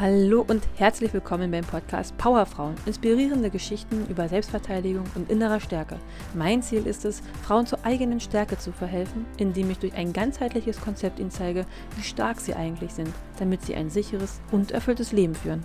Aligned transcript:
Hallo 0.00 0.44
und 0.48 0.66
herzlich 0.74 1.12
willkommen 1.12 1.52
beim 1.52 1.64
Podcast 1.64 2.18
Powerfrauen. 2.18 2.74
Inspirierende 2.84 3.48
Geschichten 3.48 4.08
über 4.08 4.28
Selbstverteidigung 4.28 5.04
und 5.14 5.30
innerer 5.30 5.60
Stärke. 5.60 6.00
Mein 6.34 6.62
Ziel 6.62 6.88
ist 6.88 7.04
es, 7.04 7.22
Frauen 7.44 7.64
zur 7.64 7.84
eigenen 7.84 8.18
Stärke 8.18 8.58
zu 8.58 8.72
verhelfen, 8.72 9.24
indem 9.38 9.70
ich 9.70 9.78
durch 9.78 9.94
ein 9.94 10.12
ganzheitliches 10.12 10.80
Konzept 10.80 11.20
ihnen 11.20 11.30
zeige, 11.30 11.64
wie 11.94 12.02
stark 12.02 12.40
sie 12.40 12.54
eigentlich 12.54 12.92
sind, 12.92 13.08
damit 13.38 13.62
sie 13.62 13.76
ein 13.76 13.88
sicheres 13.88 14.40
und 14.50 14.72
erfülltes 14.72 15.12
Leben 15.12 15.36
führen. 15.36 15.64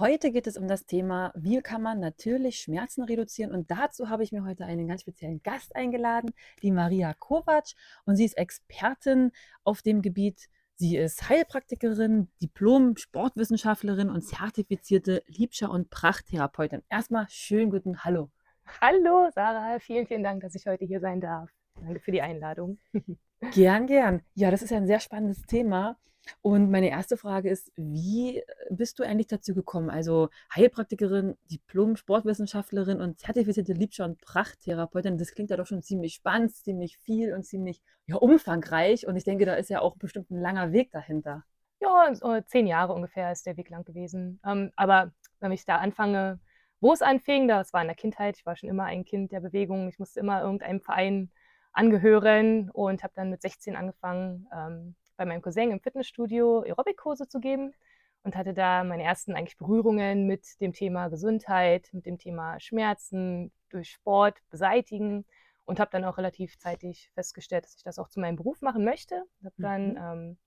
Heute 0.00 0.32
geht 0.32 0.48
es 0.48 0.56
um 0.56 0.66
das 0.66 0.86
Thema, 0.86 1.30
wie 1.36 1.60
kann 1.60 1.80
man 1.80 2.00
natürlich 2.00 2.58
Schmerzen 2.58 3.04
reduzieren. 3.04 3.52
Und 3.52 3.70
dazu 3.70 4.08
habe 4.08 4.24
ich 4.24 4.32
mir 4.32 4.42
heute 4.42 4.64
einen 4.64 4.88
ganz 4.88 5.02
speziellen 5.02 5.40
Gast 5.44 5.76
eingeladen, 5.76 6.32
die 6.64 6.72
Maria 6.72 7.14
Kovac. 7.14 7.66
Und 8.04 8.16
sie 8.16 8.24
ist 8.24 8.36
Expertin 8.36 9.30
auf 9.62 9.82
dem 9.82 10.02
Gebiet 10.02 10.48
Sie 10.76 10.96
ist 10.96 11.28
Heilpraktikerin, 11.28 12.26
Diplom-Sportwissenschaftlerin 12.42 14.10
und 14.10 14.22
zertifizierte 14.22 15.22
Liebscher- 15.28 15.70
und 15.70 15.88
Prachttherapeutin. 15.88 16.82
Erstmal 16.90 17.26
schönen 17.28 17.70
guten 17.70 18.02
Hallo. 18.02 18.32
Hallo 18.80 19.30
Sarah, 19.32 19.78
vielen, 19.78 20.08
vielen 20.08 20.24
Dank, 20.24 20.42
dass 20.42 20.56
ich 20.56 20.66
heute 20.66 20.84
hier 20.84 20.98
sein 20.98 21.20
darf. 21.20 21.48
Danke 21.80 22.00
für 22.00 22.10
die 22.10 22.22
Einladung. 22.22 22.78
Gern, 23.52 23.86
gern. 23.86 24.22
Ja, 24.34 24.50
das 24.50 24.62
ist 24.62 24.72
ein 24.72 24.86
sehr 24.86 25.00
spannendes 25.00 25.42
Thema. 25.42 25.96
Und 26.42 26.70
meine 26.70 26.90
erste 26.90 27.16
Frage 27.16 27.50
ist, 27.50 27.72
wie 27.76 28.42
bist 28.70 28.98
du 28.98 29.02
eigentlich 29.02 29.26
dazu 29.26 29.54
gekommen? 29.54 29.90
Also 29.90 30.28
Heilpraktikerin, 30.54 31.36
Diplom-Sportwissenschaftlerin 31.50 33.00
und 33.00 33.18
zertifizierte 33.18 33.72
Liebscher- 33.72 34.04
und 34.04 34.20
Prachttherapeutin, 34.20 35.18
das 35.18 35.32
klingt 35.32 35.50
ja 35.50 35.56
doch 35.56 35.66
schon 35.66 35.82
ziemlich 35.82 36.14
spannend, 36.14 36.54
ziemlich 36.54 36.98
viel 36.98 37.34
und 37.34 37.44
ziemlich 37.44 37.82
ja, 38.06 38.16
umfangreich. 38.16 39.06
Und 39.06 39.16
ich 39.16 39.24
denke, 39.24 39.46
da 39.46 39.54
ist 39.54 39.70
ja 39.70 39.80
auch 39.80 39.96
bestimmt 39.96 40.30
ein 40.30 40.40
langer 40.40 40.72
Weg 40.72 40.90
dahinter. 40.92 41.44
Ja, 41.80 42.14
so 42.14 42.40
zehn 42.40 42.66
Jahre 42.66 42.94
ungefähr 42.94 43.30
ist 43.32 43.46
der 43.46 43.56
Weg 43.56 43.68
lang 43.68 43.84
gewesen. 43.84 44.40
Ähm, 44.44 44.72
aber 44.76 45.12
wenn 45.40 45.52
ich 45.52 45.64
da 45.66 45.76
anfange, 45.76 46.40
wo 46.80 46.92
es 46.92 47.02
anfing, 47.02 47.48
das 47.48 47.72
war 47.72 47.80
in 47.80 47.88
der 47.88 47.96
Kindheit. 47.96 48.36
Ich 48.38 48.46
war 48.46 48.56
schon 48.56 48.68
immer 48.68 48.84
ein 48.84 49.04
Kind 49.04 49.32
der 49.32 49.40
Bewegung. 49.40 49.88
Ich 49.88 49.98
musste 49.98 50.20
immer 50.20 50.42
irgendeinem 50.42 50.80
Verein 50.80 51.30
angehören 51.72 52.70
und 52.70 53.02
habe 53.02 53.12
dann 53.16 53.30
mit 53.30 53.42
16 53.42 53.76
angefangen, 53.76 54.46
ähm, 54.54 54.94
bei 55.16 55.24
meinem 55.24 55.42
Cousin 55.42 55.70
im 55.70 55.80
Fitnessstudio 55.80 56.62
Aerobic-Kurse 56.62 57.28
zu 57.28 57.40
geben 57.40 57.74
und 58.22 58.36
hatte 58.36 58.54
da 58.54 58.84
meine 58.84 59.04
ersten 59.04 59.34
eigentlich 59.34 59.56
Berührungen 59.56 60.26
mit 60.26 60.60
dem 60.60 60.72
Thema 60.72 61.08
Gesundheit, 61.08 61.90
mit 61.92 62.06
dem 62.06 62.18
Thema 62.18 62.58
Schmerzen 62.58 63.52
durch 63.68 63.90
Sport 63.90 64.38
beseitigen 64.50 65.24
und 65.66 65.80
habe 65.80 65.90
dann 65.90 66.04
auch 66.04 66.18
relativ 66.18 66.58
zeitig 66.58 67.10
festgestellt, 67.14 67.64
dass 67.64 67.76
ich 67.76 67.82
das 67.82 67.98
auch 67.98 68.08
zu 68.08 68.20
meinem 68.20 68.36
Beruf 68.36 68.60
machen 68.62 68.84
möchte. 68.84 69.24
Habe 69.44 69.54
dann 69.58 69.90
mhm. 69.90 69.98
ähm, 69.98 70.38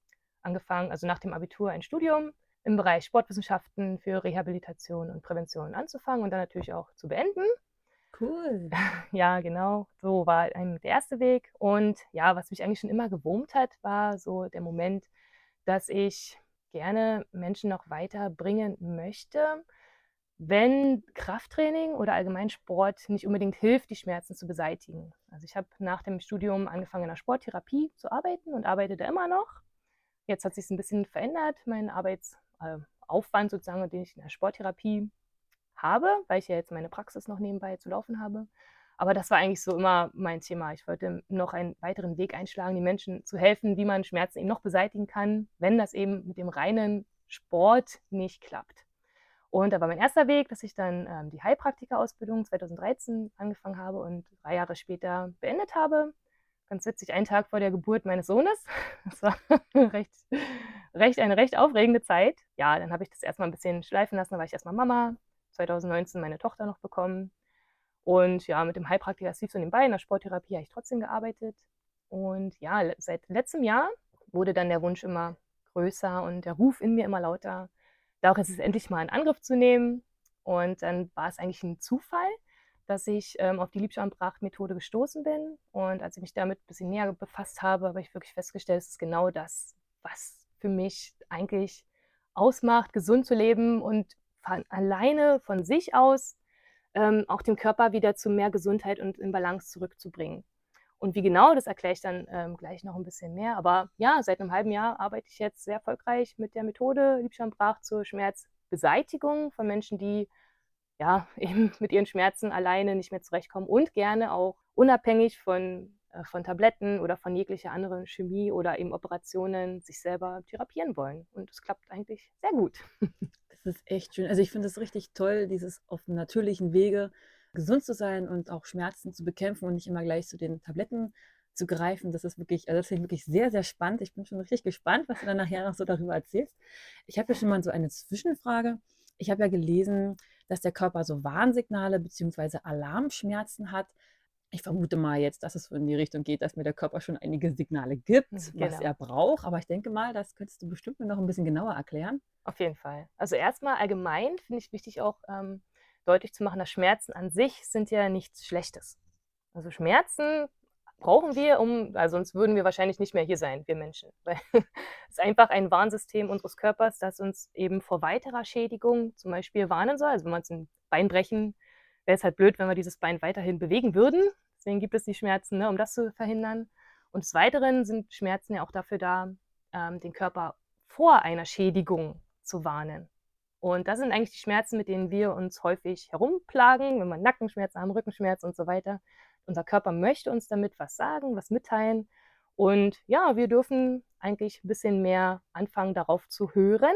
angefangen, 0.41 0.91
also 0.91 1.07
nach 1.07 1.19
dem 1.19 1.33
Abitur 1.33 1.71
ein 1.71 1.81
Studium 1.81 2.31
im 2.63 2.75
Bereich 2.75 3.05
Sportwissenschaften 3.05 3.99
für 3.99 4.23
Rehabilitation 4.23 5.09
und 5.09 5.21
Prävention 5.21 5.73
anzufangen 5.73 6.23
und 6.23 6.31
dann 6.31 6.39
natürlich 6.39 6.73
auch 6.73 6.91
zu 6.95 7.07
beenden. 7.07 7.43
Cool. 8.19 8.69
Ja, 9.11 9.39
genau. 9.41 9.87
So 10.01 10.25
war 10.25 10.49
der 10.49 10.83
erste 10.83 11.19
Weg. 11.19 11.51
Und 11.59 11.99
ja, 12.11 12.35
was 12.35 12.49
mich 12.51 12.63
eigentlich 12.63 12.79
schon 12.79 12.89
immer 12.89 13.09
gewurmt 13.09 13.53
hat, 13.55 13.71
war 13.81 14.17
so 14.17 14.45
der 14.45 14.61
Moment, 14.61 15.05
dass 15.65 15.89
ich 15.89 16.37
gerne 16.73 17.25
Menschen 17.31 17.69
noch 17.69 17.89
weiterbringen 17.89 18.77
möchte, 18.79 19.63
wenn 20.39 21.03
Krafttraining 21.15 21.93
oder 21.95 22.13
allgemein 22.13 22.49
Sport 22.49 23.09
nicht 23.09 23.27
unbedingt 23.27 23.55
hilft, 23.55 23.89
die 23.89 23.95
Schmerzen 23.95 24.35
zu 24.35 24.47
beseitigen. 24.47 25.13
Also 25.31 25.45
ich 25.45 25.55
habe 25.55 25.67
nach 25.79 26.03
dem 26.03 26.19
Studium 26.19 26.67
angefangen 26.67 27.05
in 27.05 27.09
der 27.09 27.17
Sporttherapie 27.17 27.91
zu 27.97 28.11
arbeiten 28.11 28.53
und 28.53 28.65
arbeite 28.65 28.97
da 28.97 29.07
immer 29.07 29.27
noch. 29.27 29.47
Jetzt 30.27 30.45
hat 30.45 30.55
sich 30.55 30.65
es 30.65 30.71
ein 30.71 30.77
bisschen 30.77 31.05
verändert, 31.05 31.57
mein 31.65 31.89
Arbeitsaufwand 31.89 33.51
sozusagen, 33.51 33.89
den 33.89 34.03
ich 34.03 34.15
in 34.15 34.23
der 34.23 34.29
Sporttherapie 34.29 35.09
habe, 35.77 36.07
weil 36.27 36.39
ich 36.39 36.47
ja 36.47 36.55
jetzt 36.55 36.71
meine 36.71 36.89
Praxis 36.89 37.27
noch 37.27 37.39
nebenbei 37.39 37.77
zu 37.77 37.89
laufen 37.89 38.19
habe. 38.19 38.47
Aber 38.97 39.13
das 39.13 39.29
war 39.29 39.37
eigentlich 39.37 39.61
so 39.61 39.77
immer 39.77 40.09
mein 40.13 40.41
Thema. 40.41 40.73
Ich 40.73 40.87
wollte 40.87 41.23
noch 41.29 41.53
einen 41.53 41.75
weiteren 41.81 42.17
Weg 42.17 42.33
einschlagen, 42.33 42.75
den 42.75 42.83
Menschen 42.83 43.23
zu 43.25 43.37
helfen, 43.37 43.77
wie 43.77 43.85
man 43.85 44.03
Schmerzen 44.03 44.39
eben 44.39 44.47
noch 44.47 44.61
beseitigen 44.61 45.05
kann, 45.05 45.47
wenn 45.59 45.77
das 45.77 45.93
eben 45.93 46.27
mit 46.27 46.37
dem 46.37 46.49
reinen 46.49 47.05
Sport 47.27 47.99
nicht 48.09 48.41
klappt. 48.41 48.87
Und 49.49 49.71
da 49.71 49.79
war 49.79 49.87
mein 49.87 49.99
erster 49.99 50.27
Weg, 50.27 50.49
dass 50.49 50.63
ich 50.63 50.75
dann 50.75 51.07
ähm, 51.07 51.29
die 51.29 51.41
Heilpraktika-Ausbildung 51.41 52.45
2013 52.45 53.31
angefangen 53.37 53.77
habe 53.77 53.99
und 53.99 54.25
drei 54.43 54.55
Jahre 54.55 54.75
später 54.75 55.31
beendet 55.41 55.75
habe. 55.75 56.13
Ganz 56.69 56.85
witzig, 56.85 57.13
einen 57.13 57.25
Tag 57.25 57.49
vor 57.49 57.59
der 57.59 57.71
Geburt 57.71 58.05
meines 58.05 58.27
Sohnes. 58.27 58.63
Das 59.05 59.21
war 59.23 59.37
recht, 59.75 60.11
recht, 60.93 61.19
eine 61.19 61.37
recht 61.37 61.57
aufregende 61.57 62.01
Zeit. 62.01 62.39
Ja, 62.57 62.77
dann 62.77 62.91
habe 62.91 63.03
ich 63.03 63.09
das 63.09 63.23
erstmal 63.23 63.47
ein 63.47 63.51
bisschen 63.51 63.83
schleifen 63.83 64.17
lassen. 64.17 64.33
Da 64.33 64.37
war 64.37 64.45
ich 64.45 64.53
erstmal 64.53 64.73
Mama, 64.73 65.15
2019 65.57 66.21
meine 66.21 66.37
Tochter 66.37 66.65
noch 66.65 66.79
bekommen. 66.79 67.31
Und 68.03 68.47
ja, 68.47 68.63
mit 68.63 68.75
dem 68.75 68.87
Heilpraktiker 68.87 69.33
lief 69.41 69.51
so 69.51 69.59
nebenbei. 69.59 69.85
In 69.85 69.91
der 69.91 69.99
Sporttherapie 69.99 70.55
habe 70.55 70.63
ich 70.63 70.69
trotzdem 70.69 70.99
gearbeitet. 71.01 71.57
Und 72.09 72.57
ja, 72.61 72.93
seit 72.99 73.27
letztem 73.27 73.63
Jahr 73.63 73.89
wurde 74.31 74.53
dann 74.53 74.69
der 74.69 74.81
Wunsch 74.81 75.03
immer 75.03 75.35
größer 75.73 76.23
und 76.23 76.45
der 76.45 76.53
Ruf 76.53 76.79
in 76.81 76.95
mir 76.95 77.05
immer 77.05 77.19
lauter, 77.19 77.69
da 78.21 78.31
auch 78.31 78.37
jetzt 78.37 78.57
endlich 78.59 78.89
mal 78.89 79.01
in 79.01 79.09
Angriff 79.09 79.41
zu 79.41 79.55
nehmen. 79.55 80.03
Und 80.43 80.81
dann 80.81 81.11
war 81.15 81.27
es 81.27 81.37
eigentlich 81.37 81.63
ein 81.63 81.81
Zufall, 81.81 82.29
dass 82.85 83.05
ich 83.07 83.35
ähm, 83.39 83.59
auf 83.59 83.69
die 83.71 83.79
Liebschirmbracht-Methode 83.79 84.75
gestoßen 84.75 85.23
bin. 85.23 85.57
Und 85.71 86.01
als 86.01 86.15
ich 86.15 86.21
mich 86.21 86.33
damit 86.33 86.59
ein 86.59 86.67
bisschen 86.67 86.89
näher 86.89 87.11
befasst 87.11 87.61
habe, 87.61 87.89
habe 87.89 88.01
ich 88.01 88.13
wirklich 88.13 88.33
festgestellt, 88.33 88.83
es 88.83 88.89
ist 88.91 88.99
genau 88.99 89.29
das, 89.29 89.75
was 90.03 90.47
für 90.59 90.69
mich 90.69 91.13
eigentlich 91.29 91.85
ausmacht, 92.33 92.93
gesund 92.93 93.25
zu 93.25 93.35
leben 93.35 93.81
und 93.81 94.15
von 94.47 94.63
alleine 94.69 95.39
von 95.41 95.63
sich 95.65 95.93
aus 95.93 96.37
ähm, 96.93 97.25
auch 97.27 97.41
den 97.41 97.55
Körper 97.55 97.91
wieder 97.91 98.15
zu 98.15 98.29
mehr 98.29 98.49
Gesundheit 98.49 98.99
und 98.99 99.17
in 99.17 99.31
Balance 99.31 99.69
zurückzubringen. 99.69 100.43
Und 100.99 101.13
wie 101.15 101.21
genau, 101.21 101.53
das 101.53 101.67
erkläre 101.67 101.93
ich 101.93 102.01
dann 102.01 102.25
ähm, 102.31 102.57
gleich 102.57 102.83
noch 102.83 102.95
ein 102.95 103.03
bisschen 103.03 103.35
mehr. 103.35 103.57
Aber 103.57 103.89
ja, 103.97 104.19
seit 104.23 104.39
einem 104.39 104.51
halben 104.51 104.71
Jahr 104.71 104.99
arbeite 104.99 105.27
ich 105.29 105.37
jetzt 105.37 105.63
sehr 105.63 105.75
erfolgreich 105.75 106.35
mit 106.37 106.55
der 106.55 106.63
Methode 106.63 107.19
Liebschirmbrach 107.21 107.81
zur 107.81 108.03
Schmerzbeseitigung 108.03 109.51
von 109.51 109.67
Menschen, 109.67 109.99
die 109.99 110.27
ja 110.99 111.27
eben 111.37 111.71
mit 111.79 111.91
ihren 111.91 112.07
Schmerzen 112.07 112.51
alleine 112.51 112.95
nicht 112.95 113.11
mehr 113.11 113.21
zurechtkommen 113.21 113.67
und 113.67 113.93
gerne 113.93 114.31
auch 114.31 114.57
unabhängig 114.73 115.39
von, 115.39 115.99
äh, 116.13 116.23
von 116.23 116.43
Tabletten 116.43 116.99
oder 116.99 117.17
von 117.17 117.35
jeglicher 117.35 117.71
anderen 117.71 118.07
Chemie 118.07 118.51
oder 118.51 118.79
eben 118.79 118.93
Operationen 118.93 119.81
sich 119.81 120.01
selber 120.01 120.41
therapieren 120.47 120.97
wollen. 120.97 121.27
Und 121.33 121.51
es 121.51 121.61
klappt 121.61 121.91
eigentlich 121.91 122.31
sehr 122.41 122.51
gut. 122.51 122.79
Das 123.67 123.75
ist 123.75 123.91
echt 123.91 124.15
schön. 124.15 124.27
Also 124.27 124.41
ich 124.41 124.49
finde 124.49 124.69
es 124.69 124.79
richtig 124.79 125.11
toll, 125.13 125.45
dieses 125.47 125.81
auf 125.87 125.99
natürlichen 126.07 126.71
Wege 126.71 127.11
gesund 127.53 127.83
zu 127.83 127.93
sein 127.93 128.29
und 128.29 128.49
auch 128.49 128.63
Schmerzen 128.63 129.13
zu 129.13 129.25
bekämpfen 129.25 129.65
und 129.65 129.73
nicht 129.73 129.87
immer 129.87 130.03
gleich 130.03 130.25
zu 130.25 130.37
den 130.37 130.61
Tabletten 130.61 131.13
zu 131.53 131.67
greifen. 131.67 132.13
Das 132.13 132.23
ist 132.23 132.39
wirklich, 132.39 132.69
also 132.69 132.79
das 132.79 132.89
ich 132.89 133.01
wirklich 133.01 133.25
sehr, 133.25 133.51
sehr 133.51 133.63
spannend. 133.63 133.99
Ich 133.99 134.13
bin 134.13 134.25
schon 134.25 134.39
richtig 134.39 134.63
gespannt, 134.63 135.09
was 135.09 135.19
du 135.19 135.25
dann 135.25 135.35
nachher 135.35 135.67
noch 135.67 135.73
so 135.73 135.83
darüber 135.83 136.15
erzählst. 136.15 136.55
Ich 137.07 137.19
habe 137.19 137.33
ja 137.33 137.37
schon 137.37 137.49
mal 137.49 137.61
so 137.61 137.69
eine 137.69 137.89
Zwischenfrage. 137.89 138.79
Ich 139.17 139.29
habe 139.29 139.41
ja 139.41 139.49
gelesen, 139.49 140.15
dass 140.47 140.61
der 140.61 140.71
Körper 140.71 141.03
so 141.03 141.25
Warnsignale 141.25 141.99
bzw. 141.99 142.59
Alarmschmerzen 142.63 143.73
hat. 143.73 143.87
Ich 144.49 144.61
vermute 144.61 144.95
mal 144.95 145.19
jetzt, 145.19 145.43
dass 145.43 145.55
es 145.55 145.65
so 145.65 145.75
in 145.75 145.85
die 145.85 145.95
Richtung 145.95 146.23
geht, 146.23 146.41
dass 146.41 146.55
mir 146.55 146.63
der 146.63 146.73
Körper 146.73 147.01
schon 147.01 147.17
einige 147.17 147.53
Signale 147.53 147.97
gibt, 147.97 148.29
genau. 148.29 148.65
was 148.65 148.79
er 148.79 148.93
braucht. 148.93 149.45
Aber 149.45 149.57
ich 149.57 149.67
denke 149.67 149.89
mal, 149.89 150.13
das 150.13 150.35
könntest 150.35 150.61
du 150.61 150.69
bestimmt 150.69 150.99
mir 150.99 151.05
noch 151.05 151.17
ein 151.17 151.25
bisschen 151.25 151.45
genauer 151.45 151.73
erklären. 151.73 152.21
Auf 152.45 152.59
jeden 152.59 152.75
Fall. 152.75 153.09
Also 153.17 153.35
erstmal 153.35 153.75
allgemein 153.75 154.37
finde 154.45 154.59
ich 154.59 154.71
wichtig 154.71 155.01
auch 155.01 155.19
ähm, 155.27 155.61
deutlich 156.05 156.33
zu 156.33 156.43
machen, 156.43 156.59
dass 156.59 156.69
Schmerzen 156.69 157.11
an 157.11 157.29
sich 157.29 157.67
sind 157.67 157.91
ja 157.91 158.07
nichts 158.07 158.45
Schlechtes. 158.45 158.97
Also 159.53 159.69
Schmerzen 159.69 160.47
brauchen 160.99 161.35
wir, 161.35 161.59
um, 161.59 161.95
also 161.95 162.17
sonst 162.17 162.33
würden 162.33 162.55
wir 162.55 162.63
wahrscheinlich 162.63 162.99
nicht 162.99 163.13
mehr 163.13 163.23
hier 163.23 163.37
sein, 163.37 163.63
wir 163.67 163.75
Menschen. 163.75 164.11
Weil 164.23 164.39
es 164.53 164.63
ist 165.09 165.19
einfach 165.19 165.49
ein 165.49 165.69
Warnsystem 165.71 166.29
unseres 166.29 166.57
Körpers, 166.57 166.97
das 166.99 167.19
uns 167.19 167.49
eben 167.53 167.81
vor 167.81 168.01
weiterer 168.01 168.45
Schädigung 168.45 169.15
zum 169.15 169.31
Beispiel 169.31 169.69
warnen 169.69 169.97
soll. 169.97 170.09
Also 170.09 170.25
wenn 170.25 170.31
wir 170.31 170.37
uns 170.37 170.49
ein 170.49 170.69
Bein 170.89 171.07
brechen, 171.07 171.55
wäre 172.05 172.15
es 172.15 172.23
halt 172.23 172.35
blöd, 172.35 172.57
wenn 172.57 172.67
wir 172.67 172.75
dieses 172.75 172.97
Bein 172.97 173.21
weiterhin 173.21 173.59
bewegen 173.59 173.93
würden. 173.93 174.29
Deswegen 174.67 174.81
gibt 174.81 174.95
es 174.95 175.05
die 175.05 175.13
Schmerzen, 175.13 175.59
ne, 175.59 175.69
um 175.69 175.77
das 175.77 175.93
zu 175.93 176.11
verhindern. 176.11 176.67
Und 177.13 177.23
des 177.23 177.33
Weiteren 177.33 177.85
sind 177.85 178.13
Schmerzen 178.13 178.55
ja 178.55 178.63
auch 178.63 178.71
dafür 178.73 178.97
da, 178.97 179.33
ähm, 179.71 180.01
den 180.01 180.11
Körper 180.11 180.55
vor 180.87 181.21
einer 181.21 181.45
Schädigung 181.45 182.19
zu 182.43 182.65
warnen. 182.65 183.07
Und 183.61 183.87
das 183.87 183.99
sind 183.99 184.11
eigentlich 184.11 184.31
die 184.31 184.39
Schmerzen, 184.39 184.75
mit 184.75 184.89
denen 184.89 185.09
wir 185.09 185.33
uns 185.33 185.63
häufig 185.63 186.09
herumplagen, 186.11 186.99
wenn 186.99 187.07
wir 187.07 187.15
Nackenschmerzen 187.15 187.79
haben, 187.79 187.91
Rückenschmerzen 187.91 188.45
und 188.45 188.57
so 188.57 188.67
weiter. 188.67 188.99
Unser 189.45 189.63
Körper 189.63 189.93
möchte 189.93 190.31
uns 190.31 190.49
damit 190.49 190.77
was 190.79 190.97
sagen, 190.97 191.37
was 191.37 191.49
mitteilen. 191.49 192.09
Und 192.57 192.97
ja, 193.07 193.37
wir 193.37 193.47
dürfen 193.47 194.03
eigentlich 194.19 194.61
ein 194.65 194.67
bisschen 194.67 195.01
mehr 195.01 195.41
anfangen, 195.53 195.93
darauf 195.93 196.27
zu 196.27 196.53
hören. 196.53 196.95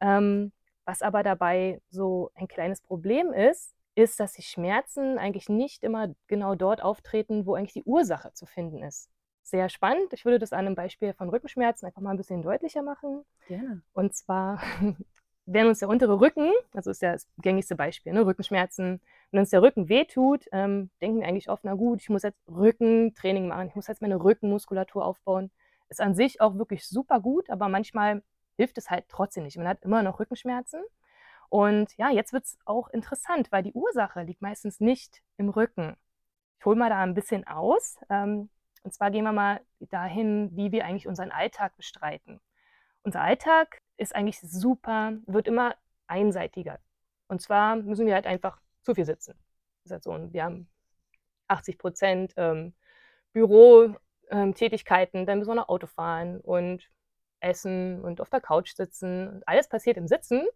Ähm, 0.00 0.52
was 0.84 1.00
aber 1.00 1.22
dabei 1.22 1.80
so 1.88 2.30
ein 2.34 2.48
kleines 2.48 2.82
Problem 2.82 3.32
ist, 3.32 3.74
ist, 3.94 4.20
dass 4.20 4.32
die 4.32 4.42
Schmerzen 4.42 5.18
eigentlich 5.18 5.48
nicht 5.48 5.84
immer 5.84 6.14
genau 6.26 6.54
dort 6.54 6.82
auftreten, 6.82 7.46
wo 7.46 7.54
eigentlich 7.54 7.74
die 7.74 7.84
Ursache 7.84 8.32
zu 8.32 8.46
finden 8.46 8.82
ist 8.82 9.10
sehr 9.44 9.68
spannend. 9.68 10.12
Ich 10.12 10.24
würde 10.24 10.38
das 10.38 10.52
an 10.52 10.66
einem 10.66 10.76
Beispiel 10.76 11.14
von 11.14 11.28
Rückenschmerzen 11.28 11.84
einfach 11.84 12.00
mal 12.00 12.12
ein 12.12 12.16
bisschen 12.16 12.42
deutlicher 12.42 12.80
machen. 12.80 13.24
Gerne. 13.48 13.82
Und 13.92 14.14
zwar 14.14 14.62
wenn 15.46 15.66
uns 15.66 15.80
der 15.80 15.88
untere 15.88 16.20
Rücken, 16.20 16.52
also 16.72 16.90
ist 16.90 17.02
ja 17.02 17.12
das 17.12 17.28
gängigste 17.38 17.74
Beispiel, 17.74 18.12
ne, 18.12 18.24
Rückenschmerzen, 18.24 19.00
wenn 19.30 19.40
uns 19.40 19.50
der 19.50 19.62
Rücken 19.62 19.88
wehtut, 19.88 20.46
ähm, 20.52 20.90
denken 21.00 21.20
wir 21.20 21.26
eigentlich 21.26 21.48
oft, 21.48 21.64
na 21.64 21.74
gut, 21.74 22.00
ich 22.00 22.08
muss 22.10 22.22
jetzt 22.22 22.38
Rückentraining 22.48 23.48
machen, 23.48 23.68
ich 23.68 23.74
muss 23.74 23.88
jetzt 23.88 24.02
meine 24.02 24.22
Rückenmuskulatur 24.22 25.04
aufbauen. 25.04 25.50
Ist 25.88 26.00
an 26.00 26.14
sich 26.14 26.40
auch 26.40 26.56
wirklich 26.56 26.86
super 26.86 27.20
gut, 27.20 27.50
aber 27.50 27.68
manchmal 27.68 28.22
hilft 28.56 28.78
es 28.78 28.90
halt 28.90 29.04
trotzdem 29.08 29.44
nicht. 29.44 29.56
Man 29.56 29.68
hat 29.68 29.82
immer 29.82 30.02
noch 30.02 30.20
Rückenschmerzen. 30.20 30.82
Und 31.52 31.94
ja, 31.98 32.08
jetzt 32.08 32.32
wird 32.32 32.44
es 32.46 32.58
auch 32.64 32.88
interessant, 32.88 33.52
weil 33.52 33.62
die 33.62 33.74
Ursache 33.74 34.22
liegt 34.22 34.40
meistens 34.40 34.80
nicht 34.80 35.22
im 35.36 35.50
Rücken. 35.50 35.98
Ich 36.58 36.64
hole 36.64 36.76
mal 36.76 36.88
da 36.88 37.02
ein 37.02 37.12
bisschen 37.12 37.46
aus. 37.46 37.98
Ähm, 38.08 38.48
und 38.84 38.94
zwar 38.94 39.10
gehen 39.10 39.24
wir 39.24 39.32
mal 39.32 39.60
dahin, 39.78 40.48
wie 40.56 40.72
wir 40.72 40.86
eigentlich 40.86 41.06
unseren 41.06 41.30
Alltag 41.30 41.76
bestreiten. 41.76 42.40
Unser 43.02 43.20
Alltag 43.20 43.82
ist 43.98 44.14
eigentlich 44.14 44.40
super, 44.40 45.12
wird 45.26 45.46
immer 45.46 45.74
einseitiger. 46.06 46.78
Und 47.28 47.42
zwar 47.42 47.76
müssen 47.76 48.06
wir 48.06 48.14
halt 48.14 48.26
einfach 48.26 48.58
zu 48.82 48.94
viel 48.94 49.04
sitzen. 49.04 49.34
Das 49.84 49.84
ist 49.84 49.92
halt 49.92 50.04
so, 50.04 50.32
wir 50.32 50.44
haben 50.44 50.70
80 51.48 51.76
Prozent 51.76 52.32
ähm, 52.38 52.72
Bürotätigkeiten, 53.34 55.20
ähm, 55.20 55.26
dann 55.26 55.38
müssen 55.38 55.50
wir 55.50 55.56
noch 55.56 55.68
Auto 55.68 55.86
fahren 55.86 56.40
und 56.40 56.88
essen 57.40 58.00
und 58.00 58.22
auf 58.22 58.30
der 58.30 58.40
Couch 58.40 58.72
sitzen. 58.74 59.28
Und 59.28 59.46
alles 59.46 59.68
passiert 59.68 59.98
im 59.98 60.08
Sitzen. 60.08 60.46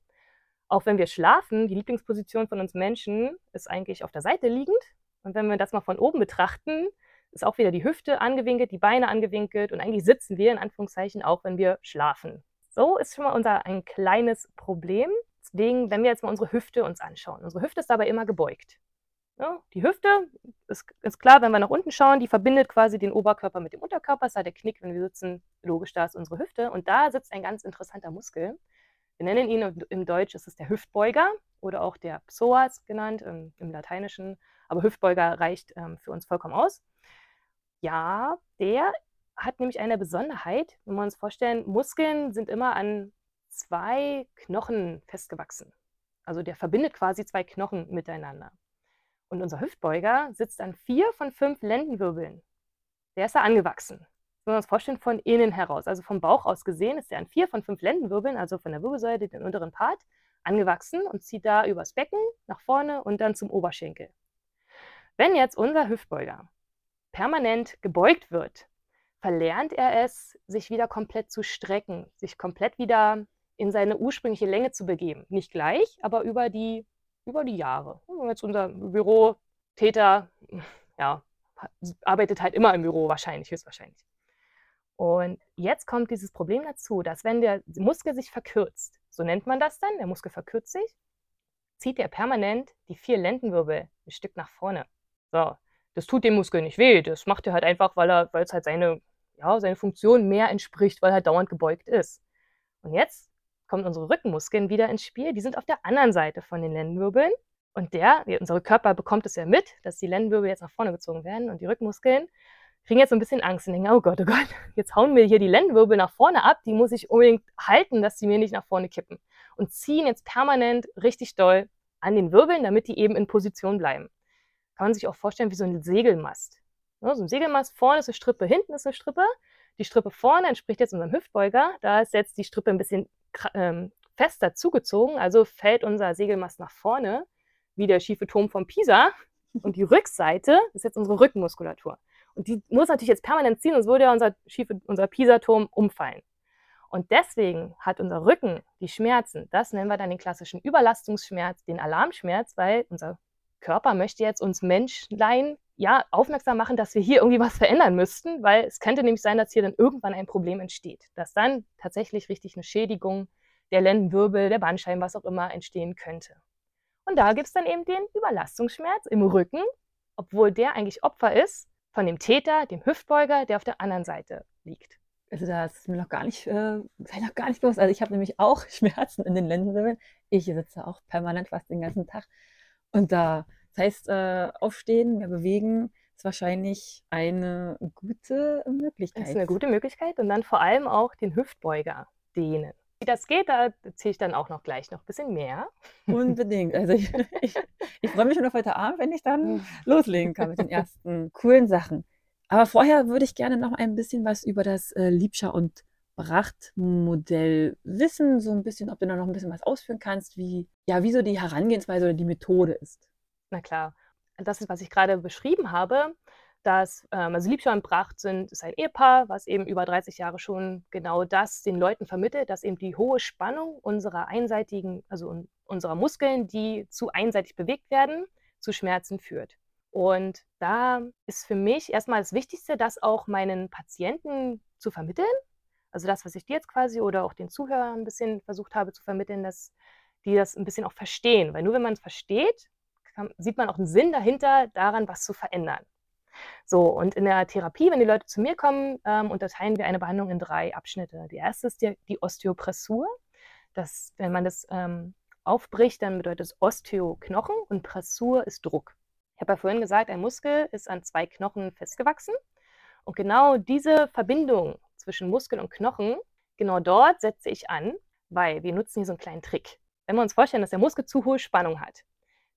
Auch 0.69 0.87
wenn 0.87 0.99
wir 0.99 1.07
schlafen, 1.07 1.69
die 1.69 1.75
Lieblingsposition 1.75 2.49
von 2.49 2.61
uns 2.61 2.75
Menschen 2.75 3.37
ist 3.53 3.71
eigentlich 3.71 4.03
auf 4.03 4.11
der 4.11 4.23
Seite 4.23 4.49
liegend. 4.49 4.83
Und 5.23 5.35
wenn 5.35 5.49
wir 5.49 5.57
das 5.57 5.73
mal 5.73 5.81
von 5.81 5.99
oben 5.99 6.19
betrachten, 6.19 6.89
ist 7.33 7.45
auch 7.45 7.59
wieder 7.59 7.71
die 7.71 7.85
Hüfte 7.85 8.21
angewinkelt, 8.21 8.71
die 8.71 8.79
Beine 8.79 9.09
angewinkelt 9.09 9.73
und 9.73 9.81
eigentlich 9.81 10.05
sitzen 10.05 10.37
wir 10.39 10.53
in 10.53 10.59
Anführungszeichen 10.59 11.23
auch, 11.23 11.45
wenn 11.45 11.59
wir 11.59 11.79
schlafen. 11.83 12.43
So 12.71 12.99
ist 12.99 13.15
schon 13.15 13.25
mal 13.25 13.33
unser 13.33 13.67
ein 13.67 13.85
kleines 13.85 14.49
Problem. 14.57 15.11
Deswegen, 15.41 15.91
wenn 15.91 16.03
wir 16.03 16.11
jetzt 16.11 16.23
mal 16.23 16.31
unsere 16.31 16.53
Hüfte 16.53 16.85
uns 16.85 17.01
anschauen. 17.01 17.43
Unsere 17.43 17.63
Hüfte 17.63 17.81
ist 17.81 17.91
dabei 17.91 18.09
immer 18.09 18.27
gebeugt. 18.27 18.79
Ja, 19.39 19.63
die 19.75 19.83
Hüfte 19.83 20.09
ist, 20.67 20.87
ist, 21.03 21.19
klar, 21.19 21.43
wenn 21.43 21.53
wir 21.53 21.59
nach 21.59 21.71
unten 21.71 21.91
schauen, 21.91 22.21
die 22.21 22.27
verbindet 22.27 22.69
quasi 22.69 22.99
den 22.99 23.13
Oberkörper 23.13 23.61
mit 23.61 23.75
dem 23.75 23.83
Unterkörper. 23.83 24.27
Das 24.27 24.33
ist 24.33 24.37
halt 24.37 24.47
der 24.47 24.55
Knick, 24.55 24.83
wenn 24.83 24.95
wir 24.95 25.03
sitzen, 25.03 25.43
logisch, 25.63 25.93
da 25.93 26.07
ist 26.07 26.17
unsere 26.17 26.39
Hüfte. 26.39 26.71
Und 26.71 26.89
da 26.89 27.11
sitzt 27.11 27.33
ein 27.33 27.43
ganz 27.43 27.63
interessanter 27.63 28.11
Muskel. 28.11 28.59
Wir 29.19 29.25
nennen 29.25 29.49
ihn 29.49 29.87
im 29.89 30.05
Deutsch, 30.05 30.35
ist 30.35 30.47
es 30.47 30.57
der 30.57 30.69
Hüftbeuger 30.69 31.33
oder 31.61 31.81
auch 31.83 31.97
der 31.97 32.21
Psoas 32.27 32.85
genannt 32.85 33.23
im, 33.23 33.53
im 33.59 33.73
Lateinischen. 33.73 34.39
Aber 34.69 34.83
Hüftbeuger 34.83 35.41
reicht 35.41 35.73
ähm, 35.77 35.99
für 35.99 36.13
uns 36.13 36.27
vollkommen 36.27 36.55
aus. 36.55 36.83
Ja, 37.81 38.37
der 38.59 38.93
hat 39.37 39.61
nämlich 39.61 39.81
eine 39.81 39.99
Besonderheit. 39.99 40.79
Wenn 40.85 40.97
wir 40.97 41.03
uns 41.03 41.17
vorstellen, 41.17 41.67
Muskeln 41.67 42.33
sind 42.33 42.49
immer 42.49 42.77
an 42.77 43.13
zwei 43.49 44.27
Knochen 44.35 45.03
festgewachsen. 45.07 45.73
Also 46.25 46.43
der 46.43 46.57
verbindet 46.57 46.93
quasi 46.93 47.25
zwei 47.25 47.45
Knochen 47.45 47.89
miteinander. 47.91 48.53
Und 49.29 49.43
unser 49.43 49.61
Hüftbeuger 49.61 50.31
sitzt 50.33 50.61
an 50.61 50.75
vier 50.75 51.13
von 51.15 51.33
fünf 51.33 51.63
Lendenwirbeln. 51.63 52.43
Der 53.17 53.27
ist 53.27 53.35
da 53.35 53.43
angewachsen. 53.43 54.07
Wenn 54.47 54.53
wir 54.53 54.59
uns 54.59 54.67
vorstellen, 54.67 54.99
von 54.99 55.19
innen 55.19 55.51
heraus, 55.51 55.89
also 55.89 56.03
vom 56.03 56.21
Bauch 56.21 56.47
aus 56.47 56.65
gesehen, 56.65 56.99
ist 56.99 57.11
er 57.11 57.19
an 57.19 57.27
vier 57.27 57.49
von 57.49 57.65
fünf 57.65 57.83
Lendenwirbeln, 57.83 58.37
also 58.37 58.59
von 58.59 58.71
der 58.71 58.81
Wirbelsäule, 58.81 59.29
den 59.29 59.43
unteren 59.43 59.73
Part, 59.73 60.01
angewachsen 60.45 61.03
und 61.03 61.25
zieht 61.25 61.45
da 61.45 61.67
übers 61.67 61.93
Becken 61.93 62.21
nach 62.47 62.61
vorne 62.61 63.03
und 63.03 63.21
dann 63.21 63.35
zum 63.35 63.51
Oberschenkel. 63.51 64.09
Wenn 65.17 65.35
jetzt 65.35 65.57
unser 65.57 65.89
Hüftbeuger 65.89 66.49
permanent 67.11 67.83
gebeugt 67.83 68.31
wird, 68.31 68.69
verlernt 69.21 69.73
er 69.73 70.05
es, 70.05 70.39
sich 70.47 70.71
wieder 70.71 70.87
komplett 70.87 71.33
zu 71.33 71.43
strecken, 71.43 72.07
sich 72.15 72.39
komplett 72.39 72.79
wieder 72.79 73.27
in 73.57 73.73
seine 73.73 73.97
ursprüngliche 73.97 74.47
Länge 74.47 74.71
zu 74.71 74.87
begeben. 74.87 75.27
Nicht 75.29 75.51
gleich, 75.51 75.99
aber 76.03 76.23
über 76.23 76.51
die 76.51 76.87
über 77.25 77.43
die 77.43 77.57
Jahre. 77.57 78.01
Jetzt 78.29 78.45
unser 78.45 78.69
Bürotäter, 78.69 80.31
ja, 80.97 81.23
arbeitet 82.03 82.41
halt 82.41 82.55
immer 82.55 82.73
im 82.75 82.83
Büro, 82.83 83.09
wahrscheinlich, 83.09 83.51
höchstwahrscheinlich. 83.51 84.07
Und 84.97 85.41
jetzt 85.57 85.87
kommt 85.87 86.11
dieses 86.11 86.33
Problem 86.33 86.65
dazu, 86.65 87.03
dass 87.03 87.23
wenn 87.23 87.41
der 87.41 87.63
Muskel 87.77 88.15
sich 88.15 88.31
verkürzt, 88.31 88.99
so 89.11 89.23
nennt 89.23 89.47
man 89.47 89.61
das 89.61 89.79
dann, 89.79 89.97
der 89.99 90.07
Muskel 90.07 90.31
verkürzt 90.31 90.73
sich, 90.73 90.97
zieht 91.79 91.99
er 91.99 92.09
permanent 92.09 92.75
die 92.89 92.97
vier 92.97 93.19
Lendenwirbel 93.19 93.89
ein 94.07 94.11
Stück 94.11 94.37
nach 94.37 94.49
vorne. 94.51 94.87
So, 95.33 95.57
das 95.95 96.07
tut 96.07 96.25
dem 96.25 96.35
Muskel 96.35 96.63
nicht 96.63 96.79
weh, 96.79 97.03
das 97.03 97.27
macht 97.27 97.47
er 97.47 97.53
halt 97.53 97.65
einfach, 97.65 97.97
weil 97.97 98.11
er, 98.11 98.33
weil 98.33 98.45
es 98.45 98.53
halt 98.53 98.65
seine, 98.65 99.03
ja, 99.37 99.61
seine 99.61 99.77
Funktion 99.77 100.29
mehr 100.29 100.49
entspricht, 100.51 101.03
weil 101.03 101.11
er 101.11 101.15
halt 101.15 101.27
dauernd 101.27 101.51
gebeugt 101.51 101.87
ist. 101.87 102.23
Und 102.83 102.95
jetzt 102.95 103.31
kommen 103.67 103.85
unsere 103.85 104.09
Rückenmuskeln 104.09 104.71
wieder 104.71 104.89
ins 104.89 105.03
Spiel. 105.05 105.33
Die 105.35 105.41
sind 105.41 105.59
auf 105.59 105.65
der 105.65 105.85
anderen 105.85 106.13
Seite 106.13 106.41
von 106.41 106.63
den 106.63 106.73
Lendenwirbeln. 106.73 107.33
Und 107.75 107.93
der, 107.93 108.25
unser 108.41 108.61
Körper 108.61 108.95
bekommt 108.95 109.27
es 109.27 109.37
ja 109.37 109.45
mit, 109.45 109.75
dass 109.83 109.99
die 109.99 110.07
Lendenwirbel 110.07 110.49
jetzt 110.49 110.63
nach 110.63 110.71
vorne 110.71 110.93
gezogen 110.93 111.25
werden 111.25 111.51
und 111.51 111.61
die 111.61 111.67
Rückenmuskeln 111.67 112.29
kriegen 112.87 113.01
jetzt 113.01 113.11
so 113.11 113.17
ein 113.17 113.21
bisschen 113.21 113.43
Angst 113.43 113.67
und 113.67 113.75
denken, 113.75 113.91
oh 113.91 114.01
Gott, 114.01 114.21
oh 114.21 114.25
Gott, 114.25 114.47
jetzt 114.77 114.95
hauen 114.95 115.17
wir 115.17 115.25
hier 115.25 115.39
die 115.39 115.49
Lendenwirbel 115.49 115.97
nach 115.97 116.13
vorne 116.13 116.45
ab, 116.45 116.61
die 116.65 116.73
muss 116.73 116.93
ich 116.93 117.11
unbedingt 117.11 117.43
halten, 117.59 118.03
dass 118.03 118.17
die 118.17 118.27
mir 118.27 118.39
nicht 118.39 118.53
nach 118.53 118.65
vorne 118.65 118.89
kippen. 118.89 119.19
Und 119.57 119.73
ziehen 119.73 120.07
jetzt 120.07 120.25
permanent 120.25 120.87
richtig 121.03 121.35
doll 121.35 121.69
an 122.01 122.15
den 122.15 122.31
Wirbeln, 122.31 122.63
damit 122.63 122.89
die 122.89 122.99
eben 122.99 123.17
in 123.17 123.27
Position 123.27 123.79
bleiben. 123.79 124.09
Kann 124.77 124.87
man 124.87 124.95
sich 124.95 125.07
auch 125.09 125.17
vorstellen 125.17 125.51
wie 125.51 125.57
so 125.57 125.65
ein 125.65 125.83
Segelmast. 125.83 126.61
so 127.01 127.09
ein 127.09 127.29
Segelmast, 127.29 127.77
vorne 127.77 128.01
ist 128.01 128.09
eine 128.09 128.15
Strippe, 128.15 128.47
hinten 128.47 128.75
ist 128.75 128.87
eine 128.87 128.93
Strippe. 128.93 129.25
Die 129.79 129.85
Strippe 129.85 130.11
vorne 130.11 130.49
entspricht 130.49 130.81
jetzt 130.81 130.93
unserem 130.93 131.13
Hüftbeuger. 131.13 131.73
Da 131.81 132.01
ist 132.01 132.15
jetzt 132.15 132.39
die 132.39 132.45
Strippe 132.45 132.71
ein 132.71 132.79
bisschen 132.79 133.09
ähm, 133.55 133.93
fester 134.17 134.55
zugezogen, 134.55 135.19
also 135.19 135.45
fällt 135.45 135.85
unser 135.85 136.15
Segelmast 136.15 136.61
nach 136.61 136.71
vorne, 136.71 137.27
wie 137.75 137.87
der 137.87 138.01
schiefe 138.01 138.27
Turm 138.27 138.49
von 138.49 138.67
Pisa. 138.67 139.11
Und 139.63 139.77
die 139.77 139.83
Rückseite 139.83 140.61
ist 140.75 140.85
jetzt 140.85 140.97
unsere 140.97 141.19
Rückenmuskulatur. 141.19 141.99
Die 142.37 142.63
muss 142.69 142.89
natürlich 142.89 143.09
jetzt 143.09 143.23
permanent 143.23 143.61
ziehen, 143.61 143.73
sonst 143.73 143.87
würde 143.87 144.05
ja 144.05 144.13
unser, 144.13 144.35
unser 144.87 145.07
Pisa-Turm 145.07 145.69
umfallen. 145.71 146.23
Und 146.89 147.11
deswegen 147.11 147.75
hat 147.79 148.01
unser 148.01 148.25
Rücken 148.25 148.63
die 148.81 148.89
Schmerzen. 148.89 149.49
Das 149.51 149.73
nennen 149.73 149.89
wir 149.89 149.97
dann 149.97 150.11
den 150.11 150.19
klassischen 150.19 150.61
Überlastungsschmerz, 150.61 151.65
den 151.65 151.81
Alarmschmerz, 151.81 152.57
weil 152.57 152.87
unser 152.91 153.19
Körper 153.61 153.95
möchte 153.95 154.23
jetzt 154.23 154.41
uns 154.41 154.63
Menschlein 154.63 155.57
ja 155.77 156.05
aufmerksam 156.11 156.57
machen, 156.57 156.77
dass 156.77 156.95
wir 156.95 157.03
hier 157.03 157.19
irgendwie 157.19 157.41
was 157.41 157.59
verändern 157.59 157.95
müssten, 157.97 158.43
weil 158.43 158.65
es 158.65 158.81
könnte 158.81 159.03
nämlich 159.03 159.23
sein, 159.23 159.39
dass 159.39 159.53
hier 159.53 159.63
dann 159.63 159.75
irgendwann 159.77 160.15
ein 160.15 160.27
Problem 160.27 160.61
entsteht, 160.61 161.05
dass 161.15 161.33
dann 161.33 161.65
tatsächlich 161.79 162.29
richtig 162.29 162.57
eine 162.57 162.63
Schädigung 162.63 163.29
der 163.73 163.81
Lendenwirbel, 163.81 164.49
der 164.49 164.59
Bandscheiben, 164.59 165.01
was 165.01 165.17
auch 165.17 165.25
immer 165.25 165.53
entstehen 165.53 165.97
könnte. 165.97 166.35
Und 167.05 167.17
da 167.17 167.33
gibt 167.33 167.49
es 167.49 167.53
dann 167.53 167.67
eben 167.67 167.85
den 167.85 168.07
Überlastungsschmerz 168.15 169.07
im 169.07 169.23
Rücken, 169.23 169.63
obwohl 170.17 170.53
der 170.53 170.75
eigentlich 170.75 171.03
Opfer 171.03 171.35
ist 171.35 171.69
von 171.97 172.05
dem 172.05 172.19
Täter, 172.19 172.67
dem 172.67 172.85
Hüftbeuger, 172.85 173.47
der 173.47 173.57
auf 173.57 173.65
der 173.65 173.81
anderen 173.81 174.05
Seite 174.05 174.45
liegt. 174.65 175.01
Also 175.31 175.47
das 175.47 175.79
ist 175.79 175.89
mir 175.89 175.97
noch 175.97 176.11
gar 176.11 176.25
nicht, 176.25 176.47
äh, 176.47 176.77
noch 176.99 177.35
gar 177.35 177.49
nicht 177.49 177.63
bewusst. 177.63 177.79
Also 177.79 177.91
ich 177.91 178.03
habe 178.03 178.13
nämlich 178.13 178.39
auch 178.39 178.65
Schmerzen 178.69 179.23
in 179.23 179.35
den 179.35 179.47
Lendenwirbeln. 179.47 179.97
Ich 180.29 180.45
sitze 180.45 180.87
auch 180.87 181.01
permanent 181.09 181.49
fast 181.49 181.71
den 181.71 181.81
ganzen 181.81 182.07
Tag. 182.07 182.29
Und 182.93 183.13
da 183.13 183.47
das 183.75 183.85
heißt, 183.85 184.09
äh, 184.11 184.53
aufstehen, 184.61 185.17
mehr 185.17 185.29
bewegen 185.29 185.91
ist 186.15 186.25
wahrscheinlich 186.27 187.03
eine 187.09 187.79
gute 187.95 188.63
Möglichkeit. 188.67 189.23
Das 189.23 189.31
ist 189.31 189.37
eine 189.37 189.47
gute 189.47 189.67
Möglichkeit 189.67 190.19
und 190.19 190.29
dann 190.29 190.43
vor 190.43 190.61
allem 190.61 190.87
auch 190.87 191.15
den 191.15 191.35
Hüftbeuger 191.35 192.09
dehnen. 192.37 192.75
Wie 192.99 193.05
das 193.05 193.27
geht, 193.27 193.49
da 193.49 193.69
erzähle 193.83 194.11
ich 194.11 194.19
dann 194.19 194.35
auch 194.35 194.49
noch 194.49 194.63
gleich 194.63 194.91
noch 194.91 195.01
ein 195.01 195.07
bisschen 195.07 195.33
mehr. 195.35 195.69
Unbedingt. 196.07 196.75
Also 196.75 196.95
ich, 196.95 197.13
ich, 197.43 197.55
ich 198.01 198.11
freue 198.11 198.25
mich 198.25 198.37
schon 198.37 198.47
auf 198.47 198.55
heute 198.55 198.77
Abend, 198.77 198.99
wenn 198.99 199.13
ich 199.13 199.23
dann 199.23 199.67
loslegen 199.85 200.35
kann 200.35 200.51
mit 200.51 200.59
den 200.59 200.71
ersten 200.71 201.33
coolen 201.33 201.69
Sachen. 201.69 202.05
Aber 202.49 202.67
vorher 202.67 203.09
würde 203.09 203.25
ich 203.25 203.35
gerne 203.35 203.57
noch 203.57 203.73
ein 203.73 203.95
bisschen 203.95 204.25
was 204.25 204.45
über 204.45 204.63
das 204.63 204.93
äh, 204.93 205.11
Liebscher 205.11 205.53
und 205.53 205.85
Bracht-Modell 206.17 207.77
wissen, 207.85 208.41
so 208.41 208.53
ein 208.53 208.63
bisschen, 208.63 208.89
ob 208.89 208.99
du 208.99 209.07
da 209.07 209.17
noch 209.17 209.27
ein 209.27 209.33
bisschen 209.33 209.51
was 209.51 209.63
ausführen 209.63 209.99
kannst, 209.99 210.37
wie 210.39 210.67
ja, 210.89 211.03
wie 211.03 211.13
so 211.13 211.21
die 211.23 211.41
Herangehensweise 211.41 212.07
oder 212.07 212.15
die 212.15 212.25
Methode 212.25 212.73
ist. 212.73 213.09
Na 213.51 213.61
klar. 213.61 213.95
Das 214.39 214.61
ist, 214.61 214.69
was 214.69 214.81
ich 214.81 214.91
gerade 214.91 215.17
beschrieben 215.19 215.73
habe, 215.73 216.15
dass 216.67 217.07
ähm, 217.13 217.35
also 217.35 217.49
Liebscher 217.49 217.73
und 217.73 217.83
Bracht 217.83 218.21
sind, 218.21 218.51
ist 218.51 218.65
ein 218.65 218.75
Ehepaar, 218.77 219.29
was 219.29 219.47
eben 219.47 219.67
über 219.67 219.85
30 219.85 220.19
Jahre 220.19 220.39
schon 220.39 220.85
genau 220.91 221.25
das 221.25 221.63
den 221.63 221.77
Leuten 221.77 222.07
vermittelt, 222.07 222.51
dass 222.51 222.65
eben 222.65 222.77
die 222.77 222.97
hohe 222.97 223.21
Spannung 223.21 223.79
unserer 223.79 224.29
einseitigen, 224.29 225.05
also 225.09 225.47
unserer 225.65 225.95
Muskeln, 225.95 226.47
die 226.49 226.87
zu 226.91 227.11
einseitig 227.13 227.57
bewegt 227.57 227.91
werden, 227.91 228.27
zu 228.61 228.73
Schmerzen 228.73 229.21
führt. 229.21 229.57
Und 229.91 230.45
da 230.59 231.01
ist 231.27 231.47
für 231.47 231.55
mich 231.55 231.93
erstmal 231.93 232.21
das 232.21 232.33
Wichtigste, 232.33 232.77
das 232.77 233.03
auch 233.03 233.27
meinen 233.27 233.71
Patienten 233.71 234.61
zu 234.79 234.91
vermitteln. 234.91 235.27
Also 235.91 236.07
das, 236.07 236.25
was 236.25 236.35
ich 236.35 236.45
dir 236.45 236.57
jetzt 236.57 236.69
quasi 236.69 237.01
oder 237.01 237.25
auch 237.25 237.33
den 237.33 237.49
Zuhörern 237.49 238.01
ein 238.01 238.05
bisschen 238.05 238.43
versucht 238.43 238.75
habe 238.75 238.93
zu 238.93 239.03
vermitteln, 239.03 239.43
dass 239.43 239.73
die 240.25 240.35
das 240.35 240.57
ein 240.57 240.65
bisschen 240.65 240.85
auch 240.85 240.93
verstehen. 240.93 241.55
Weil 241.55 241.63
nur 241.63 241.73
wenn 241.73 241.83
man 241.83 241.95
es 241.95 242.01
versteht, 242.01 242.69
kann, 243.15 243.31
sieht 243.39 243.57
man 243.57 243.69
auch 243.69 243.79
einen 243.79 243.87
Sinn 243.87 244.13
dahinter, 244.13 244.69
daran 244.75 245.09
was 245.09 245.23
zu 245.25 245.33
verändern. 245.33 245.85
So, 246.65 246.83
und 246.83 247.15
in 247.15 247.25
der 247.25 247.47
Therapie, 247.47 247.91
wenn 247.91 248.01
die 248.01 248.07
Leute 248.07 248.27
zu 248.27 248.41
mir 248.41 248.57
kommen, 248.57 248.99
ähm, 249.05 249.31
unterteilen 249.31 249.77
wir 249.77 249.87
eine 249.87 249.99
Behandlung 249.99 250.31
in 250.31 250.39
drei 250.39 250.75
Abschnitte. 250.75 251.29
Die 251.31 251.37
erste 251.37 251.69
ist 251.69 251.83
die, 251.83 251.97
die 252.09 252.21
Osteopressur. 252.23 253.07
Das, 253.75 254.13
wenn 254.17 254.33
man 254.33 254.45
das 254.45 254.67
ähm, 254.71 255.15
aufbricht, 255.45 256.03
dann 256.03 256.19
bedeutet 256.19 256.41
es 256.41 256.57
Osteo 256.61 257.17
Knochen 257.21 257.55
und 257.69 257.83
Pressur 257.83 258.47
ist 258.47 258.65
Druck. 258.65 258.97
Ich 259.37 259.41
habe 259.41 259.53
ja 259.53 259.57
vorhin 259.57 259.81
gesagt, 259.81 260.11
ein 260.11 260.21
Muskel 260.21 260.69
ist 260.73 260.89
an 260.89 261.03
zwei 261.03 261.27
Knochen 261.27 261.73
festgewachsen. 261.73 262.35
Und 263.05 263.17
genau 263.17 263.57
diese 263.59 264.09
Verbindung 264.09 264.79
zwischen 264.97 265.29
Muskel 265.29 265.61
und 265.61 265.71
Knochen, 265.71 266.17
genau 266.57 266.81
dort 266.81 267.21
setze 267.21 267.51
ich 267.51 267.71
an, 267.71 267.95
weil 268.31 268.63
wir 268.63 268.73
nutzen 268.73 269.01
hier 269.01 269.07
so 269.07 269.13
einen 269.13 269.19
kleinen 269.19 269.43
Trick. 269.43 269.79
Wenn 270.07 270.17
wir 270.17 270.23
uns 270.23 270.33
vorstellen, 270.33 270.63
dass 270.63 270.71
der 270.71 270.79
Muskel 270.79 271.05
zu 271.05 271.25
hohe 271.25 271.39
Spannung 271.39 271.81
hat, 271.81 272.03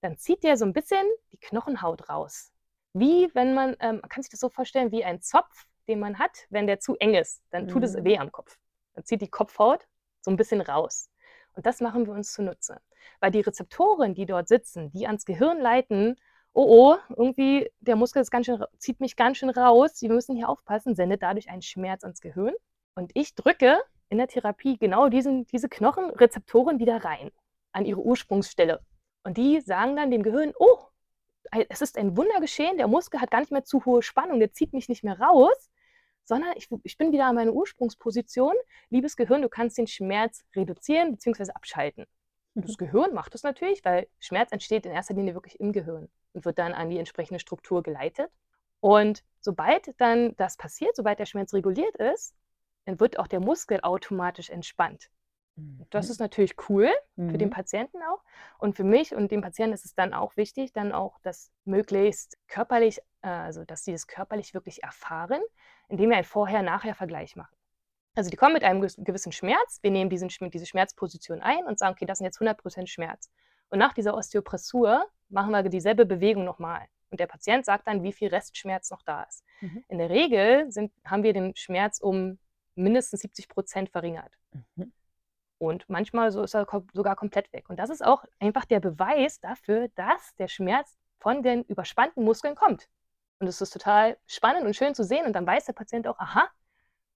dann 0.02 0.18
zieht 0.18 0.44
der 0.44 0.58
so 0.58 0.66
ein 0.66 0.74
bisschen 0.74 1.06
die 1.32 1.38
Knochenhaut 1.38 2.10
raus. 2.10 2.52
Wie 2.94 3.30
wenn 3.34 3.54
man, 3.54 3.76
ähm, 3.80 4.00
man 4.02 4.10
kann 4.10 4.24
sich 4.24 4.32
das 4.32 4.40
so 4.40 4.50
vorstellen, 4.50 4.92
wie 4.92 5.06
ein 5.06 5.22
Zopf, 5.22 5.66
den 5.88 6.00
man 6.00 6.20
hat, 6.20 6.46
wenn 6.50 6.68
der 6.68 6.80
zu 6.80 6.96
eng 6.96 7.16
ist, 7.16 7.42
dann 7.52 7.68
tut 7.68 7.80
mhm. 7.80 7.84
es 7.84 8.04
weh 8.04 8.18
am 8.18 8.32
Kopf. 8.32 8.58
Dann 8.94 9.06
zieht 9.06 9.22
die 9.22 9.30
Kopfhaut 9.30 9.88
so 10.22 10.32
ein 10.32 10.38
bisschen 10.38 10.62
raus. 10.62 11.10
Und 11.54 11.66
das 11.66 11.82
machen 11.82 12.06
wir 12.06 12.14
uns 12.14 12.34
zunutze. 12.34 12.80
Weil 13.20 13.32
die 13.32 13.42
Rezeptoren, 13.42 14.14
die 14.14 14.26
dort 14.26 14.48
sitzen, 14.48 14.92
die 14.92 15.08
ans 15.08 15.26
Gehirn 15.26 15.60
leiten, 15.60 16.16
oh 16.54 16.66
oh, 16.68 16.98
irgendwie 17.16 17.70
der 17.80 17.96
Muskel 17.96 18.22
ist 18.22 18.32
ganz 18.32 18.46
schön, 18.46 18.64
zieht 18.78 19.00
mich 19.00 19.16
ganz 19.16 19.38
schön 19.38 19.50
raus, 19.50 20.02
wir 20.02 20.10
müssen 20.10 20.36
hier 20.36 20.50
aufpassen, 20.50 20.96
sendet 20.96 21.22
dadurch 21.24 21.50
einen 21.50 21.62
Schmerz 21.62 22.04
ans 22.04 22.22
Gehirn. 22.22 22.54
Und 22.96 23.12
ich 23.14 23.36
drücke 23.36 23.80
in 24.10 24.18
der 24.18 24.28
Therapie 24.28 24.78
genau 24.78 25.10
diesen, 25.10 25.46
diese 25.46 25.70
Knochenrezeptoren 25.70 26.80
wieder 26.80 27.04
rein 27.04 27.32
an 27.72 27.86
ihre 27.86 28.02
Ursprungsstelle. 28.02 28.82
Und 29.24 29.38
die 29.38 29.62
sagen 29.62 29.96
dann 29.96 30.12
dem 30.12 30.24
Gehirn, 30.24 30.54
oh, 30.58 30.80
es 31.52 31.82
ist 31.82 31.98
ein 31.98 32.16
Wunder 32.16 32.40
geschehen, 32.40 32.78
der 32.78 32.88
Muskel 32.88 33.22
hat 33.22 33.32
gar 33.32 33.40
nicht 33.40 33.52
mehr 33.52 33.64
zu 33.64 33.86
hohe 33.86 34.02
Spannung, 34.02 34.40
der 34.40 34.52
zieht 34.52 34.74
mich 34.74 34.90
nicht 34.90 35.04
mehr 35.04 35.20
raus, 35.20 35.70
sondern 36.24 36.54
ich, 36.56 36.70
ich 36.84 36.98
bin 36.98 37.12
wieder 37.12 37.26
an 37.26 37.36
meiner 37.36 37.54
Ursprungsposition. 37.54 38.54
Liebes 38.90 39.16
Gehirn, 39.16 39.42
du 39.42 39.50
kannst 39.50 39.78
den 39.78 39.88
Schmerz 39.88 40.44
reduzieren 40.56 41.12
bzw. 41.12 41.52
abschalten. 41.54 42.06
Das 42.56 42.78
Gehirn 42.78 43.14
macht 43.14 43.34
das 43.34 43.44
natürlich, 43.44 43.84
weil 43.86 44.08
Schmerz 44.20 44.52
entsteht 44.52 44.86
in 44.86 44.92
erster 44.92 45.14
Linie 45.14 45.34
wirklich 45.34 45.60
im 45.60 45.72
Gehirn 45.72 46.10
und 46.34 46.46
wird 46.46 46.60
dann 46.60 46.74
an 46.74 46.90
die 46.90 46.98
entsprechende 46.98 47.40
Struktur 47.40 47.84
geleitet. 47.84 48.30
Und 48.80 49.24
sobald 49.42 50.00
dann 50.00 50.36
das 50.36 50.58
passiert, 50.58 50.96
sobald 50.96 51.20
der 51.20 51.26
Schmerz 51.26 51.54
reguliert 51.54 51.96
ist, 51.98 52.36
dann 52.86 53.00
wird 53.00 53.20
auch 53.20 53.28
der 53.28 53.40
Muskel 53.40 53.80
automatisch 53.82 54.50
entspannt. 54.50 55.10
Das 55.90 56.08
mhm. 56.08 56.12
ist 56.12 56.20
natürlich 56.20 56.56
cool 56.70 56.90
mhm. 57.16 57.32
für 57.32 57.38
den 57.38 57.50
mhm. 57.50 57.54
Patienten 57.54 57.98
auch. 58.04 58.24
Und 58.58 58.76
für 58.76 58.84
mich 58.84 59.16
und 59.16 59.32
den 59.32 59.42
Patienten 59.42 59.74
ist 59.74 59.86
es 59.86 59.96
dann 59.96 60.14
auch 60.14 60.38
wichtig, 60.38 60.74
dann 60.74 60.92
auch 60.92 61.18
das 61.24 61.52
möglichst 61.66 62.38
körperlich, 62.48 63.00
äh, 63.22 63.28
also 63.28 63.64
dass 63.64 63.84
sie 63.84 63.92
das 63.92 64.08
körperlich 64.08 64.54
wirklich 64.54 64.84
erfahren, 64.84 65.42
indem 65.88 66.10
wir 66.10 66.18
einen 66.18 66.26
Vorher-Nachher-Vergleich 66.26 67.36
machen. 67.36 67.56
Also 68.16 68.30
die 68.30 68.38
kommen 68.38 68.54
mit 68.54 68.64
einem 68.64 68.82
gewissen 68.82 69.32
Schmerz, 69.32 69.80
wir 69.82 69.92
nehmen 69.92 70.10
diesen, 70.10 70.30
diese 70.30 70.66
Schmerzposition 70.66 71.42
ein 71.42 71.66
und 71.66 71.80
sagen, 71.80 71.94
okay, 71.94 72.06
das 72.06 72.18
sind 72.18 72.26
jetzt 72.26 72.40
100% 72.40 72.88
Schmerz. 72.88 73.32
Und 73.70 73.80
nach 73.80 73.94
dieser 73.94 74.16
Osteopressur 74.16 75.06
machen 75.30 75.52
wir 75.52 75.64
dieselbe 75.64 76.06
Bewegung 76.06 76.44
nochmal. 76.44 76.88
Und 77.12 77.20
der 77.20 77.28
Patient 77.28 77.66
sagt 77.66 77.88
dann, 77.88 78.04
wie 78.04 78.12
viel 78.12 78.30
Restschmerz 78.30 78.90
noch 78.92 79.02
da 79.04 79.24
ist. 79.24 79.44
Mhm. 79.62 79.84
In 79.88 79.98
der 80.00 80.10
Regel 80.10 80.72
sind, 80.72 80.92
haben 81.06 81.24
wir 81.24 81.34
den 81.34 81.56
Schmerz 81.56 82.00
um 82.00 82.40
mindestens 82.76 83.24
70% 83.24 83.90
verringert. 83.92 84.34
Mhm. 84.76 84.92
Und 85.60 85.88
manchmal 85.90 86.32
so 86.32 86.42
ist 86.42 86.56
er 86.56 86.66
sogar 86.94 87.16
komplett 87.16 87.52
weg. 87.54 87.70
Und 87.70 87.78
das 87.78 87.90
ist 87.90 88.04
auch 88.04 88.24
einfach 88.40 88.66
der 88.66 88.80
Beweis 88.80 89.40
dafür, 89.42 89.90
dass 89.96 90.34
der 90.36 90.48
Schmerz 90.48 90.98
von 91.20 91.44
den 91.44 91.64
überspannten 91.64 92.24
Muskeln 92.24 92.56
kommt. 92.56 92.88
Und 93.40 93.48
es 93.48 93.62
ist 93.62 93.72
total 93.72 94.18
spannend 94.26 94.66
und 94.66 94.76
schön 94.76 94.96
zu 94.96 95.04
sehen. 95.04 95.26
Und 95.26 95.34
dann 95.34 95.46
weiß 95.46 95.66
der 95.66 95.74
Patient 95.74 96.08
auch, 96.08 96.18
aha, 96.18 96.48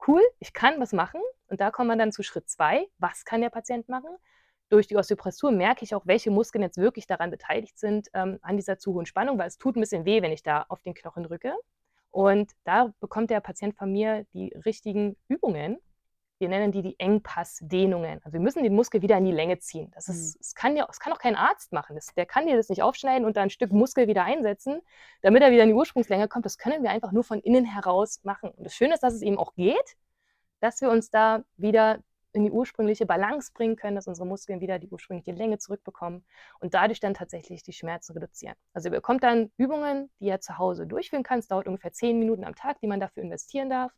cool, 0.07 0.21
ich 0.39 0.53
kann 0.53 0.79
was 0.79 0.91
machen. 0.91 1.21
Und 1.47 1.61
da 1.61 1.71
kommen 1.71 1.89
wir 1.89 1.95
dann 1.95 2.11
zu 2.11 2.21
Schritt 2.21 2.49
zwei. 2.49 2.87
Was 2.97 3.23
kann 3.23 3.41
der 3.41 3.49
Patient 3.49 3.87
machen? 3.87 4.09
Durch 4.69 4.87
die 4.87 4.97
Osteopressur 4.97 5.51
merke 5.51 5.85
ich 5.85 5.95
auch, 5.95 6.05
welche 6.05 6.31
Muskeln 6.31 6.63
jetzt 6.63 6.77
wirklich 6.77 7.07
daran 7.07 7.31
beteiligt 7.31 7.77
sind, 7.77 8.09
ähm, 8.13 8.39
an 8.41 8.57
dieser 8.57 8.77
zu 8.77 8.93
hohen 8.93 9.05
Spannung, 9.05 9.37
weil 9.37 9.47
es 9.47 9.57
tut 9.57 9.77
ein 9.77 9.81
bisschen 9.81 10.03
weh, 10.03 10.21
wenn 10.21 10.31
ich 10.31 10.43
da 10.43 10.65
auf 10.67 10.81
den 10.81 10.93
Knochen 10.93 11.23
drücke. 11.23 11.53
Und 12.11 12.51
da 12.65 12.93
bekommt 12.99 13.29
der 13.29 13.39
Patient 13.39 13.75
von 13.75 13.91
mir 13.91 14.25
die 14.33 14.53
richtigen 14.65 15.15
Übungen, 15.27 15.79
wir 16.43 16.49
nennen 16.49 16.73
die 16.73 16.81
die 16.81 16.99
Engpassdehnungen. 16.99 18.19
Also 18.25 18.33
wir 18.33 18.41
müssen 18.41 18.63
den 18.63 18.75
Muskel 18.75 19.01
wieder 19.01 19.17
in 19.17 19.23
die 19.23 19.31
Länge 19.31 19.59
ziehen. 19.59 19.91
Das, 19.95 20.09
ist, 20.09 20.35
mhm. 20.35 20.39
das, 20.39 20.55
kann, 20.55 20.75
ja, 20.75 20.85
das 20.85 20.99
kann 20.99 21.13
auch 21.13 21.19
kein 21.19 21.37
Arzt 21.37 21.71
machen. 21.71 21.95
Das, 21.95 22.13
der 22.13 22.25
kann 22.25 22.47
dir 22.47 22.57
das 22.57 22.67
nicht 22.67 22.83
aufschneiden 22.83 23.25
und 23.25 23.37
da 23.37 23.43
ein 23.43 23.49
Stück 23.49 23.71
Muskel 23.71 24.07
wieder 24.07 24.25
einsetzen, 24.25 24.81
damit 25.21 25.41
er 25.41 25.51
wieder 25.51 25.63
in 25.63 25.69
die 25.69 25.75
Ursprungslänge 25.75 26.27
kommt. 26.27 26.45
Das 26.45 26.57
können 26.57 26.83
wir 26.83 26.89
einfach 26.89 27.13
nur 27.13 27.23
von 27.23 27.39
innen 27.39 27.63
heraus 27.63 28.19
machen. 28.23 28.49
Und 28.49 28.65
das 28.65 28.75
Schöne 28.75 28.93
ist, 28.93 29.03
dass 29.03 29.13
es 29.13 29.21
eben 29.21 29.37
auch 29.37 29.53
geht, 29.55 29.95
dass 30.59 30.81
wir 30.81 30.89
uns 30.89 31.09
da 31.09 31.43
wieder 31.55 31.99
in 32.33 32.43
die 32.43 32.51
ursprüngliche 32.51 33.05
Balance 33.05 33.51
bringen 33.53 33.77
können, 33.77 33.95
dass 33.95 34.07
unsere 34.07 34.27
Muskeln 34.27 34.59
wieder 34.59 34.79
die 34.79 34.89
ursprüngliche 34.89 35.31
Länge 35.31 35.59
zurückbekommen 35.59 36.25
und 36.59 36.73
dadurch 36.73 36.99
dann 36.99 37.13
tatsächlich 37.13 37.63
die 37.63 37.73
Schmerzen 37.73 38.13
reduzieren. 38.13 38.55
Also 38.73 38.89
ihr 38.89 38.91
bekommt 38.91 39.23
dann 39.23 39.51
Übungen, 39.57 40.09
die 40.19 40.25
ihr 40.25 40.41
zu 40.41 40.57
Hause 40.57 40.87
durchführen 40.87 41.23
kannst, 41.23 41.51
dauert 41.51 41.67
ungefähr 41.67 41.93
zehn 41.93 42.19
Minuten 42.19 42.43
am 42.43 42.55
Tag, 42.55 42.79
die 42.81 42.87
man 42.87 42.99
dafür 42.99 43.23
investieren 43.23 43.69
darf. 43.69 43.93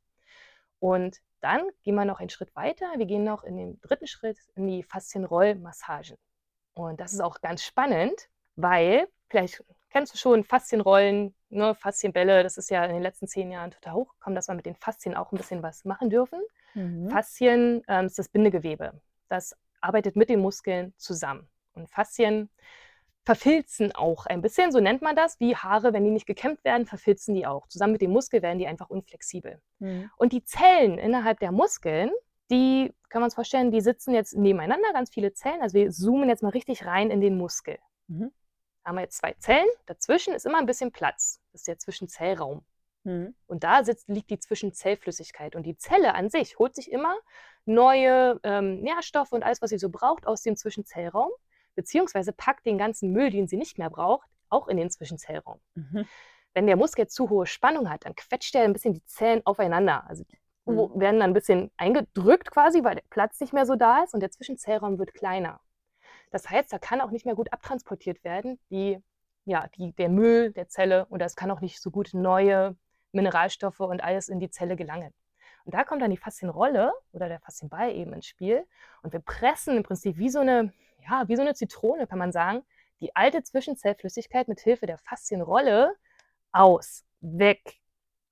Und 0.80 1.22
dann 1.42 1.68
gehen 1.84 1.96
wir 1.96 2.06
noch 2.06 2.20
einen 2.20 2.30
Schritt 2.30 2.56
weiter. 2.56 2.88
Wir 2.98 3.06
gehen 3.06 3.24
noch 3.24 3.44
in 3.44 3.58
den 3.58 3.80
dritten 3.82 4.08
Schritt 4.08 4.40
in 4.56 4.68
die 4.68 4.84
Faszienrollmassagen. 4.84 6.18
Und 6.74 7.00
das 7.00 7.14
ist 7.14 7.22
auch 7.22 7.42
ganz 7.42 7.64
spannend, 7.64 8.30
weil 8.56 9.08
vielleicht 9.30 9.64
kennst 9.90 10.14
du 10.14 10.18
schon 10.18 10.44
Faszienrollen, 10.44 11.34
ne, 11.50 11.74
Faszienbälle, 11.76 12.44
das 12.44 12.58
ist 12.58 12.70
ja 12.70 12.84
in 12.84 12.94
den 12.94 13.02
letzten 13.02 13.28
zehn 13.28 13.52
Jahren 13.52 13.72
total 13.72 13.94
hochgekommen, 13.94 14.36
dass 14.36 14.50
wir 14.50 14.56
mit 14.56 14.66
den 14.66 14.76
Faszien 14.76 15.16
auch 15.16 15.32
ein 15.32 15.38
bisschen 15.38 15.64
was 15.64 15.86
machen 15.86 16.10
dürfen. 16.10 16.42
Mhm. 16.74 17.10
Faszien 17.10 17.82
ähm, 17.88 18.08
ist 18.08 18.20
das 18.20 18.28
Bindegewebe. 18.28 19.00
Das 19.30 19.56
arbeitet 19.80 20.16
mit 20.16 20.30
den 20.30 20.42
Muskeln 20.42 20.94
zusammen. 20.98 21.48
Und 21.74 21.90
Faszien 21.90 22.50
verfilzen 23.26 23.92
auch 23.94 24.28
ein 24.28 24.42
bisschen, 24.42 24.72
so 24.72 24.80
nennt 24.80 25.02
man 25.02 25.16
das, 25.16 25.40
wie 25.40 25.56
Haare, 25.56 25.94
wenn 25.94 26.04
die 26.04 26.12
nicht 26.12 26.28
gekämmt 26.28 26.64
werden, 26.64 26.86
verfilzen 26.86 27.34
die 27.34 27.48
auch. 27.48 27.68
Zusammen 27.68 27.94
mit 27.94 28.02
dem 28.02 28.12
Muskel 28.12 28.44
werden 28.44 28.60
die 28.60 28.68
einfach 28.68 28.90
unflexibel. 28.90 29.60
Mhm. 29.80 30.12
Und 30.18 30.32
die 30.32 30.44
Zellen 30.44 31.00
innerhalb 31.00 31.40
der 31.40 31.52
Muskeln, 31.52 32.12
die 32.52 32.94
kann 33.10 33.22
man 33.22 33.32
sich 33.32 33.36
vorstellen, 33.36 33.72
die 33.72 33.82
sitzen 33.82 34.14
jetzt 34.14 34.36
nebeneinander, 34.36 34.94
ganz 34.94 35.10
viele 35.10 35.34
Zellen. 35.34 35.62
Also 35.62 35.74
wir 35.74 35.90
zoomen 35.90 36.30
jetzt 36.30 36.44
mal 36.44 36.50
richtig 36.50 36.86
rein 36.86 37.10
in 37.10 37.20
den 37.20 37.36
Muskel. 37.36 37.80
Mhm. 38.08 38.32
Da 38.84 38.90
haben 38.90 38.96
wir 38.98 39.02
jetzt 39.02 39.18
zwei 39.18 39.34
Zellen, 39.40 39.66
dazwischen 39.88 40.36
ist 40.36 40.46
immer 40.46 40.60
ein 40.60 40.68
bisschen 40.68 40.92
Platz. 40.92 41.42
Das 41.52 41.62
ist 41.62 41.68
der 41.68 41.80
Zwischenzellraum. 41.80 42.64
Mhm. 43.06 43.34
Und 43.48 43.64
da 43.64 43.84
sitzt, 43.84 44.08
liegt 44.08 44.30
die 44.30 44.40
Zwischenzellflüssigkeit. 44.40 45.56
Und 45.56 45.64
die 45.64 45.78
Zelle 45.78 46.14
an 46.14 46.30
sich 46.30 46.60
holt 46.60 46.76
sich 46.76 46.92
immer 46.92 47.16
neue 47.66 48.40
ähm, 48.44 48.82
Nährstoffe 48.82 49.32
und 49.32 49.42
alles, 49.42 49.64
was 49.64 49.72
sie 49.72 49.80
so 49.80 49.90
braucht, 49.90 50.28
aus 50.28 50.44
dem 50.44 50.56
Zwischenzellraum 50.56 51.32
beziehungsweise 51.76 52.34
packt 52.34 52.66
den 52.66 52.78
ganzen 52.78 53.12
Müll, 53.12 53.30
den 53.30 53.48
sie 53.48 53.58
nicht 53.58 53.78
mehr 53.78 53.90
braucht, 53.90 54.28
auch 54.50 54.68
in 54.68 54.78
den 54.78 54.90
Zwischenzellraum. 54.90 55.60
Mhm. 55.76 56.06
Wenn 56.54 56.68
der 56.68 56.78
Muskel 56.78 57.08
zu 57.08 57.30
hohe 57.30 57.46
Spannung 57.46 57.90
hat, 57.90 58.06
dann 58.06 58.16
quetscht 58.16 58.56
er 58.56 58.64
ein 58.64 58.74
bisschen 58.74 58.94
die 58.94 59.04
Zellen 59.06 59.42
aufeinander. 59.46 60.08
Also 60.08 60.24
die 60.24 60.38
mhm. 60.66 61.00
werden 61.00 61.20
dann 61.20 61.32
ein 61.32 61.34
bisschen 61.34 61.72
eingedrückt 61.78 62.52
quasi, 62.52 62.84
weil 62.84 62.96
der 62.96 63.04
Platz 63.10 63.40
nicht 63.40 63.54
mehr 63.54 63.66
so 63.66 63.76
da 63.76 64.04
ist 64.04 64.14
und 64.14 64.22
der 64.22 64.32
Zwischenzellraum 64.32 64.98
wird 64.98 65.14
kleiner. 65.14 65.60
Das 66.32 66.50
heißt, 66.50 66.72
da 66.72 66.80
kann 66.80 67.02
auch 67.02 67.12
nicht 67.12 67.26
mehr 67.26 67.36
gut 67.36 67.52
abtransportiert 67.54 68.24
werden, 68.24 68.60
die, 68.70 69.00
ja, 69.46 69.68
die, 69.76 69.94
der 69.94 70.10
Müll 70.10 70.52
der 70.52 70.68
Zelle 70.68 71.06
oder 71.10 71.26
es 71.26 71.36
kann 71.36 71.52
auch 71.52 71.62
nicht 71.62 71.82
so 71.82 71.92
gut 71.92 72.10
neue 72.14 72.76
Mineralstoffe 73.12 73.80
und 73.80 74.04
alles 74.04 74.30
in 74.30 74.40
die 74.40 74.50
Zelle 74.50 74.76
gelangen. 74.76 75.14
Und 75.66 75.74
da 75.74 75.84
kommt 75.84 76.02
dann 76.02 76.12
die 76.12 76.18
Faszienrolle 76.18 76.94
oder 77.12 77.28
der 77.28 77.40
Faszienball 77.40 77.92
eben 77.92 78.14
ins 78.14 78.28
Spiel 78.28 78.66
und 79.02 79.14
wir 79.14 79.20
pressen 79.20 79.78
im 79.78 79.84
Prinzip 79.84 80.18
wie 80.18 80.30
so 80.30 80.40
eine 80.40 80.72
ja, 81.10 81.28
wie 81.28 81.36
so 81.36 81.42
eine 81.42 81.54
Zitrone, 81.54 82.08
kann 82.08 82.20
man 82.20 82.32
sagen, 82.32 82.64
die 83.00 83.16
alte 83.16 83.44
Zwischenzellflüssigkeit 83.44 84.48
mit 84.48 84.60
Hilfe 84.60 84.86
der 84.86 84.98
Faszienrolle 84.98 85.96
aus, 86.52 87.04
weg. 87.22 87.80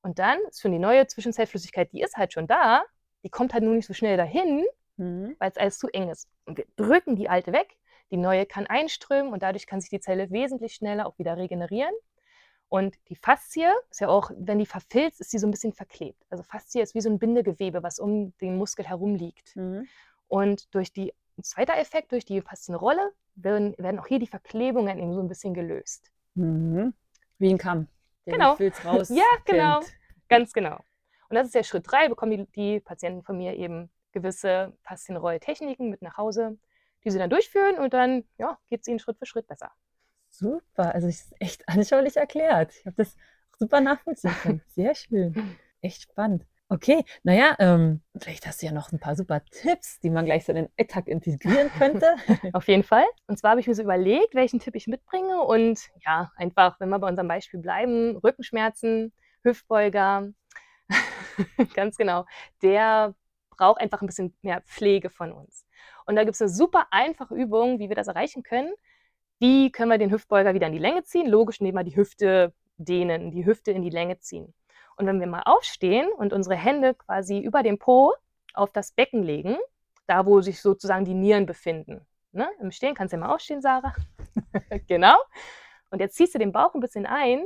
Und 0.02 0.20
dann 0.20 0.40
ist 0.50 0.62
schon 0.62 0.72
die 0.72 0.80
neue 0.80 1.08
Zwischenzellflüssigkeit, 1.08 1.92
die 1.92 2.02
ist 2.02 2.18
halt 2.18 2.34
schon 2.34 2.48
da, 2.48 2.84
die 3.24 3.30
kommt 3.30 3.54
halt 3.54 3.64
nur 3.64 3.74
nicht 3.74 3.86
so 3.86 3.94
schnell 3.94 4.18
dahin, 4.18 4.66
mhm. 4.98 5.36
weil 5.40 5.50
es 5.50 5.58
alles 5.58 5.80
zu 5.80 5.88
eng 5.90 6.10
ist. 6.10 6.28
Und 6.46 6.58
wir 6.58 6.66
drücken 6.76 7.16
die 7.16 7.30
alte 7.30 7.54
weg, 7.54 7.78
die 8.12 8.18
neue 8.18 8.46
kann 8.46 8.68
einströmen 8.68 9.32
und 9.32 9.44
dadurch 9.44 9.66
kann 9.66 9.82
sich 9.82 9.90
die 9.90 10.00
Zelle 10.00 10.30
wesentlich 10.32 10.76
schneller 10.76 11.08
auch 11.08 11.18
wieder 11.18 11.38
regenerieren. 11.38 11.94
Und 12.74 12.98
die 13.10 13.16
Faszie 13.16 13.72
ist 13.92 14.02
ja 14.02 14.08
auch, 14.08 14.32
wenn 14.36 14.58
die 14.58 14.66
verfilzt, 14.66 15.22
ist 15.22 15.30
sie 15.30 15.38
so 15.38 15.46
ein 15.46 15.52
bisschen 15.52 15.74
verklebt. 15.74 16.26
Also 16.32 16.42
Faszie 16.42 16.82
ist 16.82 16.96
wie 16.96 17.02
so 17.02 17.10
ein 17.12 17.20
Bindegewebe, 17.20 17.84
was 17.84 18.00
um 18.00 18.36
den 18.40 18.58
Muskel 18.58 18.84
herum 18.84 19.14
liegt. 19.14 19.56
Mhm. 19.56 19.88
Und 20.28 20.74
durch 20.74 20.92
die 20.92 21.14
ein 21.38 21.44
zweiter 21.44 21.78
Effekt, 21.78 22.12
durch 22.12 22.26
die 22.26 22.42
Faszienrolle 22.42 23.12
werden, 23.36 23.76
werden 23.78 24.00
auch 24.00 24.08
hier 24.08 24.18
die 24.18 24.26
Verklebungen 24.26 24.98
eben 24.98 25.14
so 25.14 25.20
ein 25.20 25.28
bisschen 25.28 25.54
gelöst. 25.54 26.12
Mhm. 26.34 26.96
Wie 27.38 27.52
ein 27.52 27.60
Kamm. 27.60 27.90
Der 28.26 28.34
genau. 28.34 28.58
raus. 28.86 29.10
ja, 29.14 29.22
genau. 29.46 29.82
Ganz 30.28 30.52
genau. 30.52 30.78
Und 31.30 31.36
das 31.36 31.46
ist 31.46 31.54
der 31.54 31.62
Schritt 31.62 31.84
drei, 31.86 32.10
bekommen 32.10 32.32
die, 32.32 32.46
die 32.54 32.80
Patienten 32.80 33.22
von 33.22 33.38
mir 33.38 33.56
eben 33.56 33.92
gewisse 34.14 34.76
Faszienrolltechniken 34.82 35.92
mit 35.92 36.02
nach 36.02 36.18
Hause, 36.18 36.58
die 37.04 37.12
sie 37.12 37.20
dann 37.20 37.30
durchführen 37.30 37.78
und 37.78 37.94
dann 37.94 38.24
ja, 38.40 38.58
geht 38.68 38.82
es 38.82 38.88
ihnen 38.88 38.98
Schritt 38.98 39.20
für 39.20 39.28
Schritt 39.28 39.46
besser. 39.46 39.72
Super, 40.34 40.96
also 40.96 41.08
es 41.08 41.22
ist 41.22 41.36
echt 41.40 41.68
anschaulich 41.70 42.18
erklärt. 42.18 42.74
Ich 42.76 42.86
habe 42.86 42.96
das 42.96 43.16
super 43.60 43.82
nachvollziehen 43.82 44.34
können. 44.42 44.62
Sehr 44.76 44.96
schön. 44.96 45.58
Echt 45.82 46.02
spannend. 46.02 46.46
Okay, 46.70 47.06
naja, 47.22 47.56
ähm, 47.60 48.02
vielleicht 48.18 48.48
hast 48.48 48.62
du 48.62 48.66
ja 48.66 48.72
noch 48.72 48.92
ein 48.92 49.00
paar 49.00 49.16
super 49.16 49.44
Tipps, 49.52 50.00
die 50.00 50.10
man 50.10 50.26
gleich 50.26 50.46
so 50.46 50.54
in 50.54 50.56
den 50.56 50.70
Alltag 50.80 51.08
integrieren 51.08 51.70
könnte. 51.78 52.16
Auf 52.54 52.68
jeden 52.68 52.82
Fall. 52.82 53.06
Und 53.28 53.38
zwar 53.38 53.52
habe 53.52 53.62
ich 53.62 53.68
mir 53.68 53.76
so 53.76 53.84
überlegt, 53.84 54.34
welchen 54.34 54.60
Tipp 54.60 54.74
ich 54.74 54.88
mitbringe. 54.88 55.42
Und 55.42 55.80
ja, 56.04 56.32
einfach, 56.36 56.80
wenn 56.80 56.90
wir 56.90 56.98
bei 56.98 57.08
unserem 57.08 57.28
Beispiel 57.28 57.60
bleiben, 57.60 58.18
Rückenschmerzen, 58.18 59.14
Hüftbeuger, 59.44 60.30
ganz 61.76 61.96
genau, 61.96 62.26
der 62.64 63.14
braucht 63.52 63.80
einfach 63.80 64.02
ein 64.02 64.08
bisschen 64.08 64.36
mehr 64.42 64.62
Pflege 64.62 65.12
von 65.12 65.32
uns. 65.32 65.68
Und 66.08 66.16
da 66.16 66.24
gibt 66.24 66.34
es 66.34 66.42
eine 66.42 66.50
super 66.50 66.88
einfache 66.90 67.36
Übung, 67.36 67.78
wie 67.78 67.90
wir 67.90 67.96
das 67.96 68.08
erreichen 68.08 68.42
können. 68.42 68.74
Wie 69.44 69.74
können 69.74 69.92
wir 69.92 69.98
den 69.98 70.10
Hüftbeuger 70.10 70.54
wieder 70.54 70.68
in 70.68 70.72
die 70.72 70.80
Länge 70.80 71.04
ziehen? 71.04 71.28
Logisch, 71.28 71.60
indem 71.60 71.76
wir 71.76 71.84
die 71.84 71.98
Hüfte 71.98 72.54
dehnen, 72.78 73.30
die 73.30 73.46
Hüfte 73.46 73.72
in 73.72 73.82
die 73.82 73.90
Länge 73.90 74.18
ziehen. 74.20 74.54
Und 74.96 75.06
wenn 75.06 75.20
wir 75.20 75.28
mal 75.28 75.42
aufstehen 75.44 76.10
und 76.14 76.32
unsere 76.32 76.56
Hände 76.56 76.94
quasi 76.94 77.40
über 77.40 77.62
dem 77.62 77.78
Po 77.78 78.14
auf 78.54 78.72
das 78.72 78.94
Becken 78.94 79.22
legen, 79.22 79.58
da 80.08 80.26
wo 80.26 80.40
sich 80.40 80.62
sozusagen 80.62 81.04
die 81.04 81.14
Nieren 81.14 81.46
befinden. 81.46 82.08
Ne? 82.32 82.50
Im 82.62 82.72
Stehen 82.72 82.96
kannst 82.96 83.12
du 83.12 83.18
ja 83.18 83.26
mal 83.26 83.36
aufstehen, 83.36 83.62
Sarah. 83.62 83.94
genau. 84.88 85.18
Und 85.90 86.00
jetzt 86.00 86.16
ziehst 86.16 86.34
du 86.34 86.40
den 86.40 86.54
Bauch 86.54 86.74
ein 86.74 86.80
bisschen 86.80 87.06
ein 87.06 87.46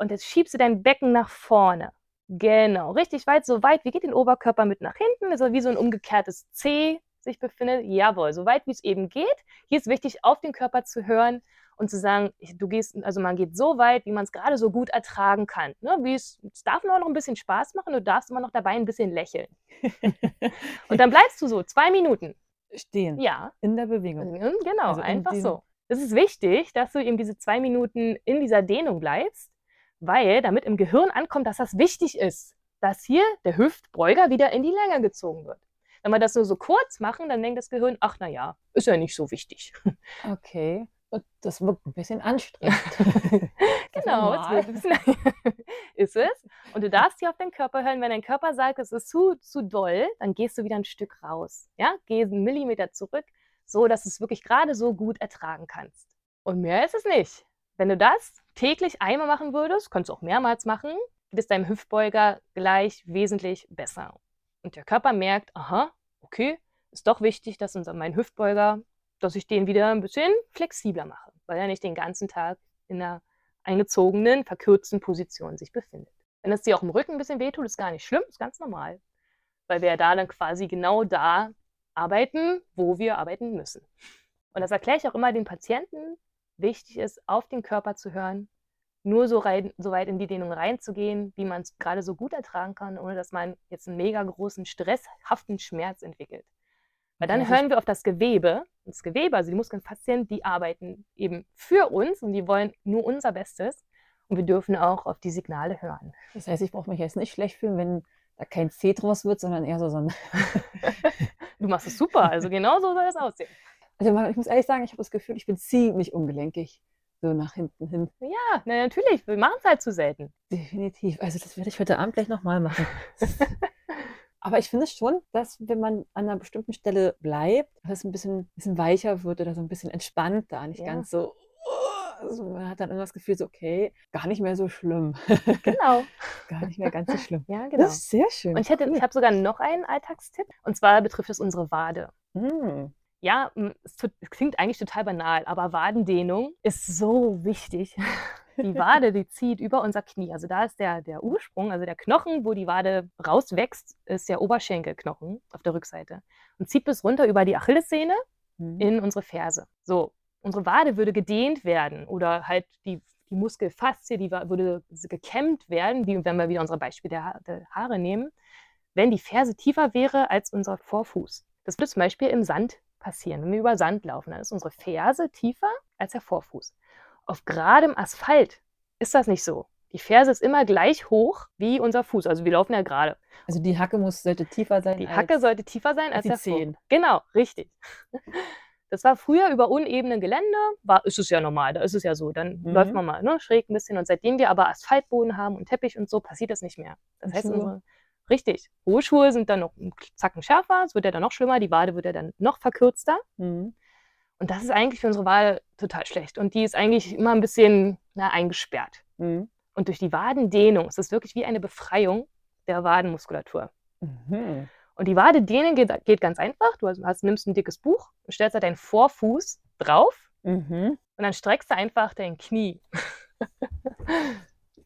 und 0.00 0.10
jetzt 0.10 0.24
schiebst 0.24 0.52
du 0.52 0.58
dein 0.58 0.82
Becken 0.82 1.12
nach 1.12 1.28
vorne. 1.28 1.92
Genau, 2.26 2.90
richtig 2.90 3.24
weit, 3.28 3.46
so 3.46 3.62
weit, 3.62 3.84
wie 3.84 3.92
geht 3.92 4.02
den 4.02 4.14
Oberkörper 4.14 4.64
mit 4.64 4.80
nach 4.80 4.96
hinten, 4.96 5.30
also 5.30 5.52
wie 5.52 5.60
so 5.60 5.68
ein 5.68 5.76
umgekehrtes 5.76 6.50
C 6.50 7.00
sich 7.26 7.38
befindet. 7.38 7.84
Jawohl, 7.84 8.32
so 8.32 8.46
weit 8.46 8.66
wie 8.66 8.70
es 8.70 8.82
eben 8.82 9.08
geht. 9.08 9.36
Hier 9.68 9.78
ist 9.78 9.86
wichtig, 9.86 10.24
auf 10.24 10.40
den 10.40 10.52
Körper 10.52 10.84
zu 10.84 11.06
hören 11.06 11.42
und 11.76 11.90
zu 11.90 11.98
sagen, 11.98 12.30
du 12.54 12.68
gehst, 12.68 12.96
also 13.04 13.20
man 13.20 13.36
geht 13.36 13.56
so 13.56 13.76
weit, 13.76 14.06
wie 14.06 14.12
man 14.12 14.24
es 14.24 14.32
gerade 14.32 14.56
so 14.56 14.70
gut 14.70 14.88
ertragen 14.88 15.46
kann. 15.46 15.74
Ne? 15.80 15.98
Wie 16.02 16.14
es, 16.14 16.38
es 16.50 16.62
darf 16.62 16.82
nur 16.84 16.98
noch 16.98 17.06
ein 17.06 17.12
bisschen 17.12 17.36
Spaß 17.36 17.74
machen, 17.74 17.92
du 17.92 18.00
darfst 18.00 18.30
immer 18.30 18.40
noch 18.40 18.50
dabei 18.50 18.70
ein 18.70 18.86
bisschen 18.86 19.12
lächeln. 19.12 19.48
und 20.88 20.98
dann 20.98 21.10
bleibst 21.10 21.40
du 21.42 21.46
so 21.46 21.62
zwei 21.62 21.90
Minuten. 21.90 22.34
Stehen. 22.74 23.18
Ja. 23.20 23.52
In 23.60 23.76
der 23.76 23.86
Bewegung. 23.86 24.32
Genau, 24.32 24.88
also 24.88 25.00
einfach 25.00 25.34
so. 25.34 25.62
Es 25.88 26.02
ist 26.02 26.14
wichtig, 26.14 26.72
dass 26.72 26.92
du 26.92 26.98
eben 27.02 27.16
diese 27.16 27.38
zwei 27.38 27.60
Minuten 27.60 28.16
in 28.24 28.40
dieser 28.40 28.62
Dehnung 28.62 28.98
bleibst, 28.98 29.52
weil 30.00 30.42
damit 30.42 30.64
im 30.64 30.76
Gehirn 30.76 31.10
ankommt, 31.10 31.46
dass 31.46 31.58
das 31.58 31.78
wichtig 31.78 32.18
ist, 32.18 32.56
dass 32.80 33.04
hier 33.04 33.22
der 33.44 33.56
Hüftbeuger 33.56 34.30
wieder 34.30 34.52
in 34.52 34.62
die 34.62 34.72
Länge 34.72 35.00
gezogen 35.00 35.46
wird. 35.46 35.60
Wenn 36.06 36.12
wir 36.12 36.20
das 36.20 36.36
nur 36.36 36.44
so 36.44 36.54
kurz 36.54 37.00
machen, 37.00 37.28
dann 37.28 37.42
denkt 37.42 37.58
das 37.58 37.68
Gehirn, 37.68 37.96
ach 37.98 38.20
naja, 38.20 38.56
ist 38.74 38.86
ja 38.86 38.96
nicht 38.96 39.16
so 39.16 39.28
wichtig. 39.32 39.72
Okay. 40.30 40.86
Das 41.40 41.60
wirkt 41.60 41.84
ein 41.84 41.94
bisschen 41.94 42.20
anstrengend. 42.20 42.78
genau, 43.92 44.34
es 44.54 44.66
bisschen, 44.66 44.92
ist 45.96 46.14
es. 46.14 46.46
Und 46.74 46.82
du 46.82 46.90
darfst 46.90 47.18
hier 47.18 47.28
auf 47.28 47.36
deinen 47.36 47.50
Körper 47.50 47.82
hören. 47.82 48.00
Wenn 48.00 48.10
dein 48.10 48.22
Körper 48.22 48.54
sagt, 48.54 48.78
es 48.78 48.92
ist 48.92 49.08
zu, 49.08 49.34
zu 49.40 49.62
doll, 49.62 50.06
dann 50.20 50.32
gehst 50.32 50.56
du 50.56 50.62
wieder 50.62 50.76
ein 50.76 50.84
Stück 50.84 51.20
raus. 51.24 51.68
Ja? 51.76 51.92
Geh 52.06 52.22
einen 52.22 52.44
Millimeter 52.44 52.92
zurück, 52.92 53.24
so 53.64 53.88
dass 53.88 54.04
du 54.04 54.08
es 54.08 54.20
wirklich 54.20 54.44
gerade 54.44 54.76
so 54.76 54.94
gut 54.94 55.20
ertragen 55.20 55.66
kannst. 55.66 56.16
Und 56.44 56.60
mehr 56.60 56.84
ist 56.84 56.94
es 56.94 57.04
nicht. 57.04 57.44
Wenn 57.78 57.88
du 57.88 57.96
das 57.96 58.32
täglich 58.54 59.02
einmal 59.02 59.26
machen 59.26 59.52
würdest, 59.52 59.90
könntest 59.90 60.10
du 60.10 60.12
auch 60.12 60.22
mehrmals 60.22 60.66
machen, 60.66 60.92
geht 61.30 61.40
es 61.40 61.48
deinem 61.48 61.68
Hüftbeuger 61.68 62.40
gleich 62.54 63.02
wesentlich 63.06 63.66
besser. 63.70 64.20
Und 64.66 64.74
der 64.74 64.82
Körper 64.82 65.12
merkt, 65.12 65.54
aha, 65.54 65.92
okay, 66.26 66.58
ist 66.90 67.06
doch 67.06 67.20
wichtig, 67.20 67.58
dass 67.58 67.76
unser, 67.76 67.94
mein 67.94 68.16
Hüftbeuger 68.16 68.82
dass 69.20 69.36
ich 69.36 69.46
den 69.46 69.66
wieder 69.66 69.88
ein 69.88 70.00
bisschen 70.00 70.32
flexibler 70.52 71.06
mache, 71.06 71.32
weil 71.46 71.58
er 71.58 71.66
nicht 71.66 71.82
den 71.82 71.94
ganzen 71.94 72.28
Tag 72.28 72.58
in 72.88 73.00
einer 73.00 73.22
eingezogenen, 73.62 74.44
verkürzten 74.44 75.00
Position 75.00 75.58
sich 75.58 75.72
befindet. 75.72 76.12
Wenn 76.42 76.52
es 76.52 76.62
dir 76.62 76.76
auch 76.76 76.82
im 76.82 76.90
Rücken 76.90 77.12
ein 77.12 77.18
bisschen 77.18 77.40
wehtut, 77.40 77.66
ist 77.66 77.76
gar 77.76 77.90
nicht 77.90 78.04
schlimm, 78.04 78.22
ist 78.28 78.38
ganz 78.38 78.60
normal, 78.60 79.00
weil 79.66 79.82
wir 79.82 79.96
da 79.96 80.14
dann 80.14 80.28
quasi 80.28 80.68
genau 80.68 81.04
da 81.04 81.50
arbeiten, 81.94 82.60
wo 82.74 82.98
wir 82.98 83.18
arbeiten 83.18 83.54
müssen. 83.54 83.82
Und 84.52 84.60
das 84.60 84.70
erkläre 84.70 84.98
ich 84.98 85.08
auch 85.08 85.14
immer 85.14 85.32
den 85.32 85.44
Patienten. 85.44 86.16
Wichtig 86.58 86.98
ist, 86.98 87.20
auf 87.26 87.48
den 87.48 87.62
Körper 87.62 87.96
zu 87.96 88.12
hören, 88.12 88.48
nur 89.06 89.28
so, 89.28 89.38
rein, 89.38 89.72
so 89.78 89.90
weit 89.90 90.08
in 90.08 90.18
die 90.18 90.26
Dehnung 90.26 90.52
reinzugehen, 90.52 91.32
wie 91.36 91.44
man 91.44 91.62
es 91.62 91.78
gerade 91.78 92.02
so 92.02 92.14
gut 92.14 92.32
ertragen 92.32 92.74
kann, 92.74 92.98
ohne 92.98 93.14
dass 93.14 93.32
man 93.32 93.56
jetzt 93.70 93.88
einen 93.88 93.96
mega 93.96 94.22
großen, 94.22 94.66
stresshaften 94.66 95.58
Schmerz 95.58 96.02
entwickelt. 96.02 96.44
Weil 97.18 97.28
dann 97.28 97.48
hören 97.48 97.70
wir 97.70 97.78
auf 97.78 97.84
das 97.84 98.02
Gewebe. 98.02 98.64
Das 98.84 99.02
Gewebe, 99.02 99.36
also 99.36 99.50
die 99.50 99.56
Muskelfaszien, 99.56 100.26
die 100.26 100.44
arbeiten 100.44 101.06
eben 101.14 101.46
für 101.54 101.90
uns 101.90 102.22
und 102.22 102.32
die 102.32 102.46
wollen 102.46 102.72
nur 102.84 103.04
unser 103.04 103.32
Bestes. 103.32 103.84
Und 104.28 104.36
wir 104.36 104.44
dürfen 104.44 104.76
auch 104.76 105.06
auf 105.06 105.18
die 105.20 105.30
Signale 105.30 105.80
hören. 105.80 106.12
Das 106.34 106.48
heißt, 106.48 106.62
ich 106.62 106.72
brauche 106.72 106.90
mich 106.90 106.98
jetzt 106.98 107.16
nicht 107.16 107.32
schlecht 107.32 107.56
fühlen, 107.56 107.78
wenn 107.78 108.02
da 108.36 108.44
kein 108.44 108.70
C 108.70 108.92
draus 108.92 109.24
wird, 109.24 109.40
sondern 109.40 109.64
eher 109.64 109.78
so, 109.78 109.88
so 109.88 109.98
ein. 109.98 110.12
du 111.60 111.68
machst 111.68 111.86
es 111.86 111.96
super. 111.96 112.30
Also 112.30 112.50
genau 112.50 112.80
so 112.80 112.92
soll 112.92 113.04
das 113.04 113.16
aussehen. 113.16 113.48
Also 113.98 114.28
ich 114.28 114.36
muss 114.36 114.46
ehrlich 114.46 114.66
sagen, 114.66 114.84
ich 114.84 114.90
habe 114.90 114.98
das 114.98 115.10
Gefühl, 115.10 115.36
ich 115.36 115.46
bin 115.46 115.56
ziemlich 115.56 116.12
ungelenkig. 116.12 116.82
So 117.22 117.32
nach 117.32 117.54
hinten 117.54 117.88
hin. 117.88 118.10
Ja, 118.20 118.62
na, 118.64 118.82
natürlich. 118.82 119.26
Wir 119.26 119.36
machen 119.36 119.54
es 119.58 119.64
halt 119.64 119.80
zu 119.80 119.92
selten. 119.92 120.32
Definitiv. 120.52 121.18
Also 121.20 121.38
das 121.38 121.56
werde 121.56 121.68
ich 121.68 121.80
heute 121.80 121.98
Abend 121.98 122.14
gleich 122.14 122.28
nochmal 122.28 122.60
machen. 122.60 122.86
Aber 124.40 124.58
ich 124.58 124.70
finde 124.70 124.86
schon, 124.86 125.22
dass 125.32 125.56
wenn 125.58 125.80
man 125.80 126.04
an 126.14 126.28
einer 126.28 126.36
bestimmten 126.36 126.72
Stelle 126.72 127.16
bleibt, 127.20 127.70
dass 127.82 127.98
es 127.98 128.04
ein 128.04 128.12
bisschen, 128.12 128.48
bisschen 128.54 128.78
weicher 128.78 129.24
wird 129.24 129.40
oder 129.40 129.54
so 129.54 129.60
ein 129.60 129.66
bisschen 129.66 129.90
entspannter, 129.90 130.64
nicht 130.68 130.80
ja. 130.80 130.86
ganz 130.86 131.10
so. 131.10 131.34
Also 132.20 132.44
man 132.44 132.68
hat 132.68 132.80
dann 132.80 132.90
immer 132.90 133.00
das 133.00 133.12
Gefühl, 133.12 133.36
so, 133.36 133.44
okay, 133.44 133.92
gar 134.12 134.26
nicht 134.26 134.40
mehr 134.40 134.56
so 134.56 134.68
schlimm. 134.68 135.14
Genau. 135.62 136.04
gar 136.48 136.64
nicht 136.64 136.78
mehr 136.78 136.90
ganz 136.90 137.10
so 137.10 137.18
schlimm. 137.18 137.44
Ja, 137.48 137.66
genau. 137.68 137.82
Das 137.82 137.96
ist 137.96 138.08
sehr 138.08 138.26
schön. 138.30 138.54
Und 138.54 138.60
ich, 138.60 138.70
hätte, 138.70 138.84
ich 138.84 139.02
habe 139.02 139.12
sogar 139.12 139.32
noch 139.32 139.58
einen 139.58 139.84
Alltagstipp. 139.84 140.46
Und 140.62 140.76
zwar 140.76 141.02
betrifft 141.02 141.28
es 141.28 141.40
unsere 141.40 141.70
Wade. 141.70 142.10
Mm. 142.34 142.86
Ja, 143.26 143.50
es, 143.82 143.96
es 144.20 144.30
klingt 144.30 144.60
eigentlich 144.60 144.78
total 144.78 145.02
banal, 145.02 145.42
aber 145.46 145.72
Wadendehnung 145.72 146.54
ist 146.62 146.86
so 146.86 147.42
wichtig 147.42 147.96
die 148.56 148.76
Wade, 148.76 149.12
die 149.12 149.26
zieht 149.26 149.58
über 149.58 149.82
unser 149.82 150.00
Knie. 150.00 150.32
Also 150.32 150.46
da 150.46 150.62
ist 150.62 150.78
der, 150.78 151.02
der 151.02 151.24
Ursprung, 151.24 151.72
also 151.72 151.84
der 151.84 151.96
Knochen, 151.96 152.44
wo 152.44 152.54
die 152.54 152.68
Wade 152.68 153.10
rauswächst, 153.26 153.96
ist 154.04 154.28
der 154.28 154.40
Oberschenkelknochen 154.40 155.42
auf 155.50 155.60
der 155.64 155.74
Rückseite 155.74 156.22
und 156.60 156.70
zieht 156.70 156.84
bis 156.84 157.02
runter 157.02 157.26
über 157.26 157.44
die 157.44 157.56
Achillessehne 157.56 158.14
mhm. 158.58 158.80
in 158.80 159.00
unsere 159.00 159.22
Ferse. 159.22 159.66
So, 159.82 160.12
unsere 160.40 160.64
Wade 160.64 160.96
würde 160.96 161.12
gedehnt 161.12 161.64
werden 161.64 162.06
oder 162.06 162.46
halt 162.46 162.66
die, 162.84 163.02
die 163.28 163.34
Muskelfaszie, 163.34 164.18
die 164.18 164.30
würde 164.30 164.84
gekämmt 165.08 165.68
werden, 165.68 166.06
wie 166.06 166.24
wenn 166.24 166.36
wir 166.36 166.48
wieder 166.48 166.60
unser 166.60 166.76
Beispiel 166.76 167.08
der, 167.08 167.24
ha 167.24 167.40
der 167.44 167.66
Haare 167.72 167.98
nehmen, 167.98 168.30
wenn 168.94 169.10
die 169.10 169.18
Ferse 169.18 169.56
tiefer 169.56 169.94
wäre 169.94 170.30
als 170.30 170.52
unser 170.52 170.78
Vorfuß. 170.78 171.44
Das 171.64 171.76
würde 171.76 171.90
zum 171.90 171.98
Beispiel 171.98 172.28
im 172.28 172.44
Sand 172.44 172.78
passieren. 172.98 173.42
Wenn 173.42 173.52
wir 173.52 173.60
über 173.60 173.76
Sand 173.76 174.04
laufen, 174.04 174.30
dann 174.30 174.40
ist 174.40 174.52
unsere 174.52 174.70
Ferse 174.70 175.30
tiefer 175.30 175.70
als 175.98 176.12
der 176.12 176.20
Vorfuß. 176.20 176.74
Auf 177.26 177.44
geradem 177.44 177.96
Asphalt 177.96 178.60
ist 178.98 179.14
das 179.14 179.26
nicht 179.26 179.44
so. 179.44 179.66
Die 179.92 179.98
Ferse 179.98 180.30
ist 180.30 180.42
immer 180.42 180.64
gleich 180.64 181.10
hoch 181.10 181.46
wie 181.56 181.80
unser 181.80 182.04
Fuß. 182.04 182.26
Also 182.26 182.44
wir 182.44 182.52
laufen 182.52 182.72
ja 182.72 182.82
gerade. 182.82 183.16
Also 183.46 183.60
die 183.60 183.78
Hacke 183.78 183.98
muss, 183.98 184.22
sollte 184.22 184.46
tiefer 184.46 184.82
sein. 184.82 184.98
Die 184.98 185.08
Hacke 185.08 185.40
sollte 185.40 185.64
tiefer 185.64 185.94
sein 185.94 186.12
als, 186.12 186.28
als 186.28 186.42
die 186.42 186.50
der 186.50 186.58
Zehen. 186.58 186.76
Genau, 186.88 187.22
richtig. 187.34 187.70
Das 188.88 189.02
war 189.02 189.16
früher 189.16 189.50
über 189.50 189.68
unebenen 189.68 190.20
Gelände, 190.20 190.56
war, 190.84 191.04
ist 191.04 191.18
es 191.18 191.28
ja 191.28 191.40
normal, 191.40 191.72
da 191.72 191.80
ist 191.80 191.94
es 191.94 192.04
ja 192.04 192.14
so. 192.14 192.30
Dann 192.30 192.60
mhm. 192.62 192.72
läuft 192.72 192.92
man 192.92 193.04
mal 193.04 193.22
ne, 193.22 193.38
schräg 193.40 193.68
ein 193.68 193.74
bisschen. 193.74 193.98
Und 193.98 194.06
seitdem 194.06 194.38
wir 194.38 194.48
aber 194.48 194.68
Asphaltboden 194.68 195.36
haben 195.36 195.56
und 195.56 195.68
Teppich 195.68 195.98
und 195.98 196.08
so, 196.08 196.20
passiert 196.20 196.52
das 196.52 196.62
nicht 196.62 196.78
mehr. 196.78 196.96
Das 197.18 197.32
heißt, 197.32 197.46
unsere, 197.46 197.82
richtig, 198.30 198.68
hohe 198.84 199.02
Schuhe 199.02 199.32
sind 199.32 199.48
dann 199.50 199.60
noch 199.60 199.76
einen 199.76 199.92
Zacken 200.14 200.42
schärfer, 200.42 200.84
es 200.84 200.94
wird 200.94 201.04
ja 201.04 201.10
dann 201.10 201.22
noch 201.22 201.32
schlimmer, 201.32 201.60
die 201.60 201.70
Wade 201.70 201.94
wird 201.94 202.04
ja 202.04 202.12
dann 202.12 202.32
noch 202.38 202.58
verkürzter. 202.58 203.18
Mhm. 203.36 203.74
Und 204.38 204.50
das 204.50 204.62
ist 204.62 204.70
eigentlich 204.70 205.00
für 205.00 205.06
unsere 205.06 205.24
Wahl 205.24 205.62
total 205.78 206.04
schlecht. 206.06 206.36
Und 206.38 206.54
die 206.54 206.64
ist 206.64 206.74
eigentlich 206.74 207.14
immer 207.14 207.32
ein 207.32 207.40
bisschen 207.40 207.98
na, 208.14 208.28
eingesperrt. 208.28 209.02
Mhm. 209.16 209.48
Und 209.74 209.88
durch 209.88 209.98
die 209.98 210.12
Wadendehnung 210.12 210.88
ist 210.88 210.98
es 210.98 211.10
wirklich 211.10 211.34
wie 211.34 211.44
eine 211.44 211.60
Befreiung 211.60 212.28
der 212.66 212.84
Wadenmuskulatur. 212.84 213.70
Mhm. 214.00 214.68
Und 214.94 215.08
die 215.08 215.16
Wadedehnung 215.16 215.74
geht, 215.74 215.92
geht, 216.04 216.20
ganz 216.20 216.38
einfach. 216.38 216.76
Du 216.78 216.88
hast, 216.88 217.22
nimmst 217.22 217.46
ein 217.46 217.54
dickes 217.54 217.78
Buch 217.78 218.10
und 218.24 218.32
stellst 218.32 218.54
da 218.54 218.60
deinen 218.60 218.76
Vorfuß 218.76 219.60
drauf 219.78 220.30
mhm. 220.42 220.98
und 221.16 221.22
dann 221.22 221.32
streckst 221.34 221.70
du 221.70 221.74
einfach 221.74 222.14
dein 222.14 222.38
Knie. 222.38 222.80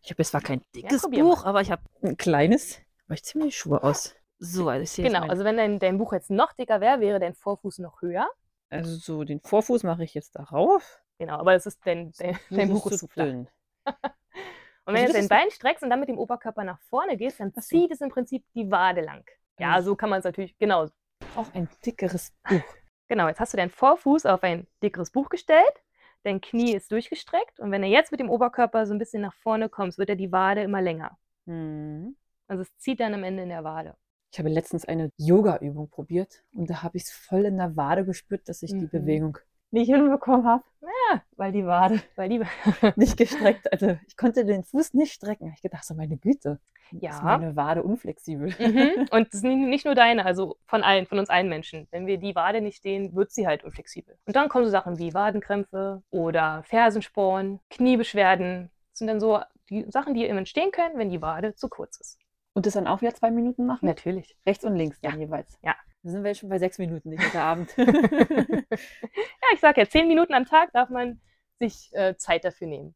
ich 0.02 0.10
habe 0.10 0.24
zwar 0.24 0.40
kein 0.40 0.62
dickes 0.74 1.02
ja, 1.02 1.22
Buch, 1.22 1.44
mal. 1.44 1.50
aber 1.50 1.60
ich 1.60 1.70
habe 1.70 1.82
ein 2.02 2.16
kleines. 2.16 2.80
Aber 3.10 3.16
ich 3.16 3.24
ziehe 3.24 3.42
mir 3.42 3.48
die 3.48 3.52
Schuhe 3.52 3.82
aus. 3.82 4.14
So, 4.38 4.68
also 4.68 4.84
ich 4.84 4.90
sehe 4.92 5.04
Genau, 5.04 5.26
also 5.26 5.42
wenn 5.42 5.56
dein, 5.56 5.80
dein 5.80 5.98
Buch 5.98 6.12
jetzt 6.12 6.30
noch 6.30 6.52
dicker 6.52 6.80
wäre, 6.80 7.00
wäre 7.00 7.18
dein 7.18 7.34
Vorfuß 7.34 7.80
noch 7.80 8.02
höher. 8.02 8.30
Also 8.68 8.94
so 8.94 9.24
den 9.24 9.40
Vorfuß 9.40 9.82
mache 9.82 10.04
ich 10.04 10.14
jetzt 10.14 10.36
darauf. 10.36 11.02
Genau, 11.18 11.38
aber 11.38 11.56
es 11.56 11.66
ist 11.66 11.84
dein, 11.84 12.12
dein, 12.16 12.38
dein 12.50 12.68
Buch 12.68 12.86
ist 12.88 13.00
zu 13.00 13.08
dünn. 13.08 13.48
und 13.84 14.94
wenn 14.94 14.94
du 14.94 15.00
jetzt 15.00 15.16
dein 15.16 15.26
Bein 15.26 15.50
streckst 15.50 15.82
und 15.82 15.90
dann 15.90 15.98
mit 15.98 16.08
dem 16.08 16.18
Oberkörper 16.18 16.62
nach 16.62 16.78
vorne 16.82 17.16
gehst, 17.16 17.40
dann 17.40 17.52
zieht 17.52 17.90
es 17.90 18.00
im 18.00 18.10
Prinzip 18.10 18.44
die 18.54 18.70
Wade 18.70 19.00
lang. 19.00 19.28
Ja, 19.58 19.72
also 19.72 19.90
so 19.90 19.96
kann 19.96 20.08
man 20.08 20.20
es 20.20 20.24
natürlich, 20.24 20.56
genau. 20.56 20.86
Auch 21.34 21.52
ein 21.52 21.68
dickeres 21.84 22.32
Buch. 22.48 22.62
Genau, 23.08 23.26
jetzt 23.26 23.40
hast 23.40 23.54
du 23.54 23.56
deinen 23.56 23.70
Vorfuß 23.70 24.24
auf 24.26 24.44
ein 24.44 24.68
dickeres 24.84 25.10
Buch 25.10 25.30
gestellt, 25.30 25.82
dein 26.22 26.40
Knie 26.40 26.76
ist 26.76 26.92
durchgestreckt 26.92 27.58
und 27.58 27.72
wenn 27.72 27.82
du 27.82 27.88
jetzt 27.88 28.12
mit 28.12 28.20
dem 28.20 28.30
Oberkörper 28.30 28.86
so 28.86 28.94
ein 28.94 29.00
bisschen 29.00 29.22
nach 29.22 29.34
vorne 29.34 29.68
kommst, 29.68 29.98
wird 29.98 30.10
ja 30.10 30.14
die 30.14 30.30
Wade 30.30 30.62
immer 30.62 30.80
länger. 30.80 31.18
Mhm. 31.46 32.14
Also 32.50 32.62
es 32.62 32.76
zieht 32.78 32.98
dann 32.98 33.14
am 33.14 33.22
Ende 33.22 33.44
in 33.44 33.48
der 33.48 33.62
Wade. 33.62 33.94
Ich 34.32 34.38
habe 34.40 34.48
letztens 34.48 34.84
eine 34.84 35.10
Yoga-Übung 35.16 35.88
probiert 35.88 36.42
und 36.52 36.68
da 36.68 36.82
habe 36.82 36.96
ich 36.96 37.04
es 37.04 37.12
voll 37.12 37.44
in 37.44 37.58
der 37.58 37.76
Wade 37.76 38.04
gespürt, 38.04 38.48
dass 38.48 38.62
ich 38.62 38.70
die 38.70 38.86
Mhm. 38.86 38.90
Bewegung 38.90 39.38
nicht 39.70 39.86
hinbekommen 39.88 40.46
habe, 40.46 40.64
Ja, 40.82 41.22
weil 41.36 41.52
die 41.52 41.64
Wade 41.64 42.02
weil 42.16 42.28
die, 42.28 42.40
nicht 42.96 43.16
gestreckt, 43.16 43.72
also 43.72 43.96
ich 44.08 44.16
konnte 44.16 44.44
den 44.44 44.64
Fuß 44.64 44.94
nicht 44.94 45.12
strecken. 45.12 45.52
Ich 45.54 45.62
gedacht, 45.62 45.84
so 45.84 45.94
meine 45.94 46.16
Güte, 46.16 46.58
Ja. 46.90 47.10
ist 47.10 47.22
meine 47.22 47.54
Wade 47.54 47.84
unflexibel. 47.84 48.48
mhm. 48.58 49.06
Und 49.12 49.28
das 49.28 49.34
ist 49.34 49.44
nicht 49.44 49.56
nicht 49.68 49.84
nur 49.84 49.94
deine, 49.94 50.24
also 50.26 50.56
von 50.66 50.82
allen, 50.82 51.06
von 51.06 51.20
uns 51.20 51.30
allen 51.30 51.48
Menschen. 51.48 51.86
Wenn 51.92 52.06
wir 52.08 52.18
die 52.18 52.34
Wade 52.34 52.60
nicht 52.60 52.78
stehen, 52.78 53.14
wird 53.14 53.30
sie 53.30 53.46
halt 53.46 53.62
unflexibel. 53.62 54.16
Und 54.26 54.34
dann 54.34 54.48
kommen 54.48 54.64
so 54.64 54.72
Sachen 54.72 54.98
wie 54.98 55.14
Wadenkrämpfe 55.14 56.02
oder 56.10 56.64
Fersensporn, 56.64 57.60
Kniebeschwerden. 57.70 58.70
Das 58.90 58.98
sind 58.98 59.06
dann 59.06 59.20
so 59.20 59.40
die 59.68 59.86
Sachen, 59.88 60.14
die 60.14 60.24
eben 60.24 60.38
entstehen 60.38 60.72
können, 60.72 60.98
wenn 60.98 61.10
die 61.10 61.22
Wade 61.22 61.54
zu 61.54 61.68
kurz 61.68 62.00
ist. 62.00 62.18
Und 62.60 62.66
das 62.66 62.74
dann 62.74 62.86
auch 62.86 63.00
wieder 63.00 63.14
zwei 63.14 63.30
Minuten 63.30 63.64
machen? 63.64 63.86
Natürlich. 63.86 64.36
Rechts 64.44 64.66
und 64.66 64.76
links 64.76 65.00
dann 65.00 65.18
jeweils. 65.18 65.58
Ja. 65.62 65.74
Da 66.02 66.10
sind 66.10 66.22
wir 66.22 66.28
jetzt 66.28 66.40
schon 66.40 66.50
bei 66.50 66.58
sechs 66.58 66.76
Minuten, 66.76 67.08
nicht 67.08 67.24
heute 67.24 67.40
Abend. 67.40 67.74
Ja, 67.78 69.48
ich 69.54 69.60
sag 69.60 69.78
ja, 69.78 69.88
zehn 69.88 70.06
Minuten 70.06 70.34
am 70.34 70.44
Tag 70.44 70.70
darf 70.74 70.90
man 70.90 71.22
sich 71.58 71.88
äh, 71.94 72.18
Zeit 72.18 72.44
dafür 72.44 72.66
nehmen. 72.66 72.94